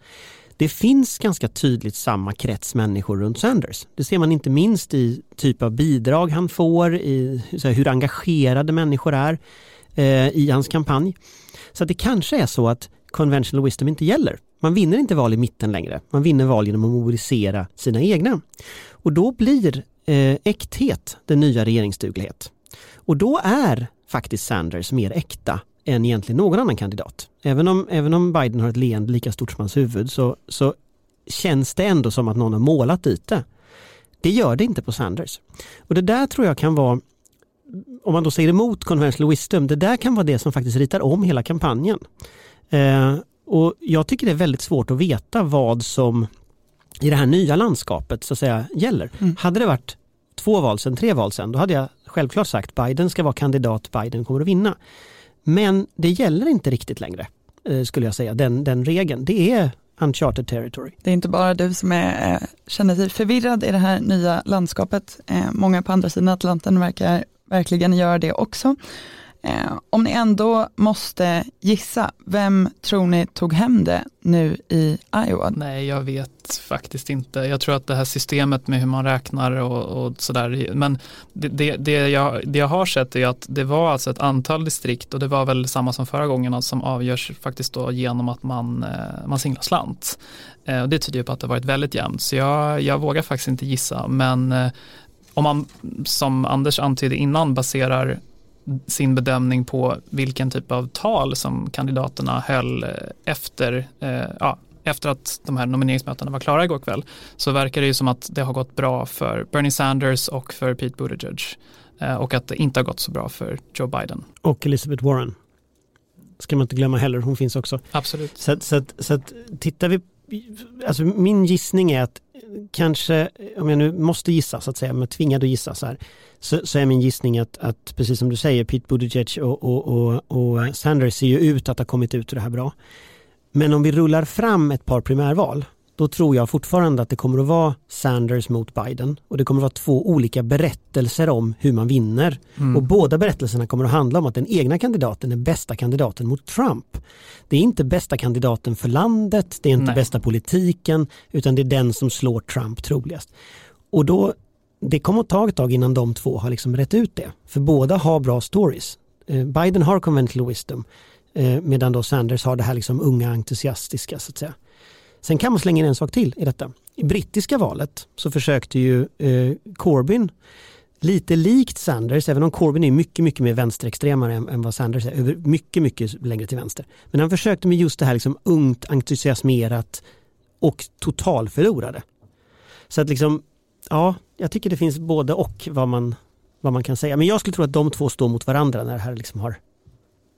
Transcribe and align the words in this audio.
Det 0.57 0.69
finns 0.69 1.19
ganska 1.19 1.49
tydligt 1.49 1.95
samma 1.95 2.33
krets 2.33 2.75
människor 2.75 3.17
runt 3.17 3.39
Sanders. 3.39 3.87
Det 3.95 4.05
ser 4.05 4.19
man 4.19 4.33
inte 4.33 4.51
minst 4.51 4.95
i 4.95 5.23
typ 5.37 5.63
av 5.63 5.71
bidrag 5.71 6.31
han 6.31 6.49
får, 6.49 6.97
i 6.97 7.43
hur 7.65 7.89
engagerade 7.89 8.73
människor 8.73 9.15
är 9.15 9.39
eh, 9.95 10.29
i 10.29 10.51
hans 10.51 10.69
kampanj. 10.69 11.17
Så 11.73 11.85
det 11.85 11.95
kanske 11.95 12.41
är 12.43 12.47
så 12.47 12.69
att 12.69 12.91
conventional 13.11 13.65
wisdom 13.65 13.89
inte 13.89 14.05
gäller. 14.05 14.39
Man 14.61 14.75
vinner 14.75 14.99
inte 14.99 15.15
val 15.15 15.35
i 15.35 15.37
mitten 15.37 15.73
längre. 15.73 16.01
Man 16.11 16.23
vinner 16.23 16.45
val 16.45 16.67
genom 16.67 16.85
att 16.85 16.91
mobilisera 16.91 17.67
sina 17.75 18.03
egna. 18.03 18.41
Och 18.91 19.13
då 19.13 19.33
blir 19.33 19.85
eh, 20.07 20.37
äkthet 20.45 21.17
den 21.25 21.41
nya 21.41 21.65
regeringsduglighet. 21.65 22.53
Och 22.95 23.17
då 23.17 23.41
är 23.45 23.87
faktiskt 24.09 24.47
Sanders 24.47 24.93
mer 24.93 25.13
äkta 25.13 25.61
än 25.85 26.05
egentligen 26.05 26.37
någon 26.37 26.59
annan 26.59 26.77
kandidat. 26.77 27.29
Även 27.43 27.69
om, 27.69 27.87
även 27.91 28.15
om 28.15 28.33
Biden 28.33 28.61
har 28.61 28.69
ett 28.69 28.77
leende 28.77 29.13
lika 29.13 29.33
stort 29.33 29.51
som 29.51 29.63
hans 29.63 29.77
huvud 29.77 30.11
så, 30.11 30.37
så 30.49 30.75
känns 31.27 31.75
det 31.75 31.85
ändå 31.85 32.11
som 32.11 32.29
att 32.29 32.37
någon 32.37 32.53
har 32.53 32.61
målat 32.61 33.03
dit 33.03 33.27
det. 33.27 33.45
Det 34.21 34.31
gör 34.31 34.57
det 34.57 34.65
inte 34.65 34.83
på 34.83 34.93
Sanders. 34.93 35.41
Och 35.79 35.95
det 35.95 36.01
där 36.01 36.27
tror 36.27 36.47
jag 36.47 36.59
kan 36.59 36.75
vara, 36.75 37.01
om 38.05 38.13
man 38.13 38.23
då 38.23 38.31
säger 38.31 38.49
emot 38.49 38.85
conventional 38.85 39.31
wisdom, 39.31 39.67
det 39.67 39.77
där 39.77 39.97
kan 39.97 40.15
vara 40.15 40.25
det 40.25 40.39
som 40.39 40.53
faktiskt 40.53 40.77
ritar 40.77 41.01
om 41.01 41.23
hela 41.23 41.43
kampanjen. 41.43 41.99
Eh, 42.71 43.15
och 43.47 43.75
jag 43.81 44.07
tycker 44.07 44.27
det 44.27 44.33
är 44.33 44.37
väldigt 44.37 44.61
svårt 44.61 44.91
att 44.91 44.99
veta 44.99 45.43
vad 45.43 45.83
som 45.83 46.27
i 47.01 47.11
det 47.11 47.17
här 47.17 47.27
nya 47.27 47.57
landskapet 47.57 48.25
så 48.25 48.35
att 48.35 48.39
säga 48.39 48.65
gäller. 48.75 49.11
Mm. 49.19 49.37
Hade 49.39 49.61
det 49.61 49.67
varit 49.67 49.97
två 50.35 50.61
val 50.61 50.79
sen, 50.79 50.97
tre 50.97 51.13
val 51.13 51.33
sen, 51.33 51.53
då 51.53 51.59
hade 51.59 51.73
jag 51.73 51.89
självklart 52.07 52.47
sagt 52.47 52.75
Biden 52.75 53.11
ska 53.11 53.23
vara 53.23 53.33
kandidat, 53.33 53.91
Biden 53.91 54.25
kommer 54.25 54.41
att 54.41 54.47
vinna. 54.47 54.77
Men 55.45 55.87
det 55.97 56.09
gäller 56.09 56.49
inte 56.49 56.71
riktigt 56.71 57.01
längre, 57.01 57.27
eh, 57.69 57.83
skulle 57.83 58.07
jag 58.07 58.15
säga, 58.15 58.35
den, 58.35 58.65
den 58.65 58.85
regeln. 58.85 59.25
Det 59.25 59.53
är 59.53 59.71
uncharted 60.01 60.47
territory. 60.47 60.91
Det 61.03 61.11
är 61.11 61.15
inte 61.15 61.29
bara 61.29 61.55
du 61.55 61.75
som 61.75 61.93
är, 61.93 62.33
eh, 62.33 62.49
känner 62.67 62.95
sig 62.97 63.09
förvirrad 63.09 63.65
i 63.65 63.73
det 63.73 63.79
här 63.79 64.01
nya 64.01 64.43
landskapet. 64.45 65.21
Eh, 65.27 65.53
många 65.53 65.83
på 65.83 65.93
andra 65.93 66.11
sidan 66.11 66.29
Atlanten 66.29 66.81
verkar 66.81 67.25
verkligen 67.45 67.93
göra 67.93 68.19
det 68.19 68.33
också. 68.33 68.77
Eh, 69.47 69.79
om 69.91 70.05
ni 70.05 70.11
ändå 70.11 70.69
måste 70.77 71.45
gissa, 71.61 72.11
vem 72.27 72.69
tror 72.81 73.07
ni 73.07 73.27
tog 73.27 73.53
hem 73.53 73.85
det 73.85 74.05
nu 74.21 74.57
i 74.69 74.99
Iowa? 75.29 75.51
Nej, 75.51 75.87
jag 75.87 76.01
vet 76.01 76.61
faktiskt 76.69 77.11
inte. 77.11 77.41
Jag 77.41 77.61
tror 77.61 77.75
att 77.75 77.87
det 77.87 77.95
här 77.95 78.05
systemet 78.05 78.69
med 78.69 78.81
hur 78.81 78.87
man 78.87 79.05
räknar 79.05 79.53
och, 79.53 80.07
och 80.07 80.13
sådär, 80.19 80.71
men 80.75 80.99
det, 81.33 81.49
det, 81.49 81.77
det, 81.77 82.09
jag, 82.09 82.41
det 82.45 82.59
jag 82.59 82.69
har 82.69 82.87
sett 82.87 83.17
är 83.17 83.27
att 83.27 83.47
det 83.49 83.65
var 83.65 83.93
alltså 83.93 84.11
ett 84.11 84.19
antal 84.19 84.65
distrikt 84.65 85.15
och 85.15 85.21
det 85.21 85.29
var 85.29 85.47
väl 85.47 85.69
samma 85.69 85.93
som 85.93 86.07
förra 86.07 86.27
gången 86.27 86.55
alltså, 86.55 86.69
som 86.69 86.83
avgörs 86.83 87.33
faktiskt 87.41 87.73
då 87.73 87.93
genom 87.93 88.29
att 88.29 88.43
man, 88.43 88.83
eh, 88.83 89.27
man 89.27 89.39
singlar 89.39 89.63
slant. 89.63 90.19
Eh, 90.65 90.83
och 90.83 90.89
det 90.89 90.99
tyder 90.99 91.19
ju 91.19 91.25
på 91.25 91.33
att 91.33 91.41
det 91.41 91.47
varit 91.47 91.65
väldigt 91.65 91.95
jämnt, 91.95 92.23
så 92.23 92.37
jag, 92.37 92.81
jag 92.81 92.99
vågar 92.99 93.23
faktiskt 93.23 93.49
inte 93.49 93.67
gissa, 93.67 94.09
men 94.09 94.53
eh, 94.53 94.71
om 95.35 95.45
man 95.45 95.67
som 96.05 96.45
Anders 96.45 96.79
antydde 96.79 97.17
innan 97.17 97.55
baserar 97.55 98.21
sin 98.87 99.15
bedömning 99.15 99.65
på 99.65 99.97
vilken 100.11 100.51
typ 100.51 100.73
av 100.73 100.89
tal 100.89 101.37
som 101.37 101.71
kandidaterna 101.71 102.41
höll 102.41 102.83
eh, 102.83 102.91
efter, 103.25 103.89
eh, 104.01 104.25
ja, 104.41 104.59
efter 104.85 105.09
att 105.09 105.41
de 105.45 105.57
här 105.57 105.67
nomineringsmötena 105.67 106.31
var 106.31 106.41
klara 106.41 106.65
igår 106.65 106.79
kväll 106.79 107.05
så 107.37 107.53
verkar 107.53 107.81
det 107.81 107.87
ju 107.87 107.95
som 107.95 108.09
att 108.09 108.29
det 108.33 108.43
har 108.43 108.53
gått 108.53 108.77
bra 108.77 109.07
för 109.07 109.47
Bernie 109.53 109.71
Sanders 109.71 110.29
och 110.29 110.53
för 110.53 110.75
Pete 110.75 110.95
Buttigieg 110.97 111.41
eh, 112.01 112.15
och 112.15 112.35
att 112.35 112.49
det 112.49 112.57
inte 112.57 112.81
har 112.81 112.85
gått 112.85 113.01
så 113.01 113.11
bra 113.11 113.29
för 113.29 113.59
Joe 113.75 113.87
Biden. 113.87 114.25
Och 114.41 114.67
Elizabeth 114.67 115.05
Warren. 115.05 115.35
Ska 116.39 116.57
man 116.57 116.65
inte 116.65 116.77
glömma 116.77 116.97
heller, 116.97 117.19
hon 117.19 117.37
finns 117.37 117.57
också. 117.57 117.79
Absolut. 117.91 118.39
Så, 118.39 118.57
så, 118.61 118.83
så, 118.99 119.19
så 119.19 119.21
tittar 119.59 119.89
vi, 119.89 120.01
alltså 120.87 121.03
min 121.05 121.45
gissning 121.45 121.91
är 121.93 122.03
att 122.03 122.21
kanske, 122.71 123.29
om 123.57 123.69
jag 123.69 123.79
nu 123.79 123.93
måste 123.93 124.33
gissa 124.33 124.61
så 124.61 124.71
att 124.71 124.77
säga, 124.77 124.93
om 124.93 124.97
jag 124.97 125.07
är 125.07 125.07
tvingad 125.07 125.45
att 125.45 125.49
gissa 125.49 125.75
så 125.75 125.87
här, 125.87 125.99
så, 126.41 126.67
så, 126.67 126.79
är 126.79 126.87
min 126.87 127.01
gissning 127.01 127.39
att, 127.39 127.59
att, 127.59 127.97
precis 127.97 128.19
som 128.19 128.29
du 128.29 128.37
säger, 128.37 128.65
Pete 128.65 128.87
Buttigieg 128.89 129.39
och, 129.43 129.65
och, 129.65 129.89
och, 129.89 130.23
och 130.29 130.77
Sanders 130.77 131.15
ser 131.15 131.27
ju 131.27 131.39
ut 131.39 131.69
att 131.69 131.79
ha 131.79 131.87
kommit 131.87 132.15
ut 132.15 132.33
ur 132.33 132.37
det 132.37 132.43
här 132.43 132.51
bra. 132.51 132.73
Men 133.53 133.73
om 133.73 133.83
vi 133.83 133.93
rullar 133.93 134.25
fram 134.25 134.71
ett 134.71 134.85
par 134.85 135.01
primärval 135.01 135.65
då 135.97 136.09
tror 136.09 136.37
jag 136.37 136.51
fortfarande 136.51 137.03
att 137.03 137.09
det 137.09 137.17
kommer 137.17 137.39
att 137.39 137.47
vara 137.47 137.75
Sanders 137.89 138.49
mot 138.49 138.75
Biden 138.75 139.21
och 139.29 139.39
det 139.39 139.45
kommer 139.45 139.61
att 139.61 139.63
vara 139.63 139.71
två 139.71 140.09
olika 140.11 140.43
berättelser 140.43 141.29
om 141.29 141.55
hur 141.59 141.73
man 141.73 141.89
vinner. 141.89 142.39
Mm. 142.57 142.77
Och 142.77 142.83
båda 142.83 143.19
berättelserna 143.19 143.67
kommer 143.67 143.85
att 143.85 143.91
handla 143.91 144.19
om 144.19 144.27
att 144.27 144.35
den 144.35 144.47
egna 144.47 144.79
kandidaten 144.79 145.33
är 145.33 145.37
bästa 145.37 145.77
kandidaten 145.77 146.27
mot 146.27 146.47
Trump. 146.47 146.99
Det 147.49 147.57
är 147.57 147.61
inte 147.61 147.85
bästa 147.85 148.17
kandidaten 148.17 148.77
för 148.77 148.89
landet, 148.89 149.59
det 149.63 149.69
är 149.69 149.73
inte 149.73 149.87
Nej. 149.87 149.95
bästa 149.95 150.21
politiken, 150.21 151.07
utan 151.33 151.55
det 151.55 151.63
är 151.63 151.65
den 151.65 151.93
som 151.93 152.11
slår 152.11 152.41
Trump 152.41 152.83
troligast. 152.83 153.33
Och 153.91 154.05
då, 154.05 154.35
det 154.81 154.99
kommer 154.99 155.21
att 155.21 155.29
ta 155.29 155.49
ett 155.49 155.57
tag 155.57 155.73
innan 155.73 155.95
de 155.95 156.15
två 156.15 156.39
har 156.39 156.51
liksom 156.51 156.77
rätt 156.77 156.95
ut 156.95 157.17
det. 157.17 157.33
För 157.47 157.61
båda 157.61 157.97
har 157.97 158.21
bra 158.21 158.41
stories. 158.41 158.99
Eh, 159.27 159.45
Biden 159.45 159.83
har 159.83 160.01
conventional 160.01 160.49
wisdom 160.49 160.85
eh, 161.35 161.61
medan 161.61 161.93
då 161.93 162.03
Sanders 162.03 162.45
har 162.45 162.57
det 162.57 162.63
här 162.63 162.75
liksom 162.75 163.01
unga 163.01 163.31
entusiastiska 163.31 164.19
så 164.19 164.31
att 164.31 164.39
säga. 164.39 164.55
Sen 165.27 165.39
kan 165.39 165.53
man 165.53 165.59
slänga 165.59 165.81
in 165.83 165.89
en 165.89 165.95
sak 165.95 166.11
till 166.11 166.35
i 166.37 166.45
detta. 166.45 166.71
I 166.95 167.05
brittiska 167.05 167.59
valet 167.59 168.09
så 168.17 168.31
försökte 168.31 168.79
ju 168.79 169.09
eh, 169.19 169.57
Corbyn 169.77 170.31
lite 171.01 171.37
likt 171.37 171.79
Sanders, 171.79 172.29
även 172.29 172.43
om 172.43 172.51
Corbyn 172.51 172.85
är 172.85 172.91
mycket, 172.91 173.25
mycket 173.25 173.41
mer 173.41 173.55
vänsterextremare 173.55 174.35
än, 174.35 174.49
än 174.49 174.63
vad 174.63 174.75
Sanders 174.75 175.07
är, 175.07 175.37
mycket, 175.37 175.83
mycket 175.83 176.27
längre 176.27 176.47
till 176.47 176.59
vänster. 176.59 176.87
Men 177.07 177.21
han 177.21 177.31
försökte 177.31 177.69
med 177.69 177.79
just 177.79 177.99
det 177.99 178.05
här 178.05 178.13
liksom 178.13 178.39
ungt, 178.43 178.85
entusiasmerat 178.91 180.03
och 180.59 180.85
totalförlorade. 181.01 182.03
Så 182.89 183.01
att 183.01 183.09
liksom, 183.09 183.43
ja, 183.91 184.15
jag 184.37 184.51
tycker 184.51 184.71
det 184.71 184.77
finns 184.77 184.99
både 184.99 185.35
och 185.35 185.69
vad 185.71 185.89
man, 185.89 186.15
vad 186.61 186.73
man 186.73 186.83
kan 186.83 186.97
säga. 186.97 187.17
Men 187.17 187.27
jag 187.27 187.41
skulle 187.41 187.55
tro 187.55 187.65
att 187.65 187.73
de 187.73 187.91
två 187.91 188.09
står 188.09 188.29
mot 188.29 188.47
varandra 188.47 188.85
när 188.85 188.93
det 188.93 188.99
här 189.01 189.17
liksom 189.17 189.41
har 189.41 189.57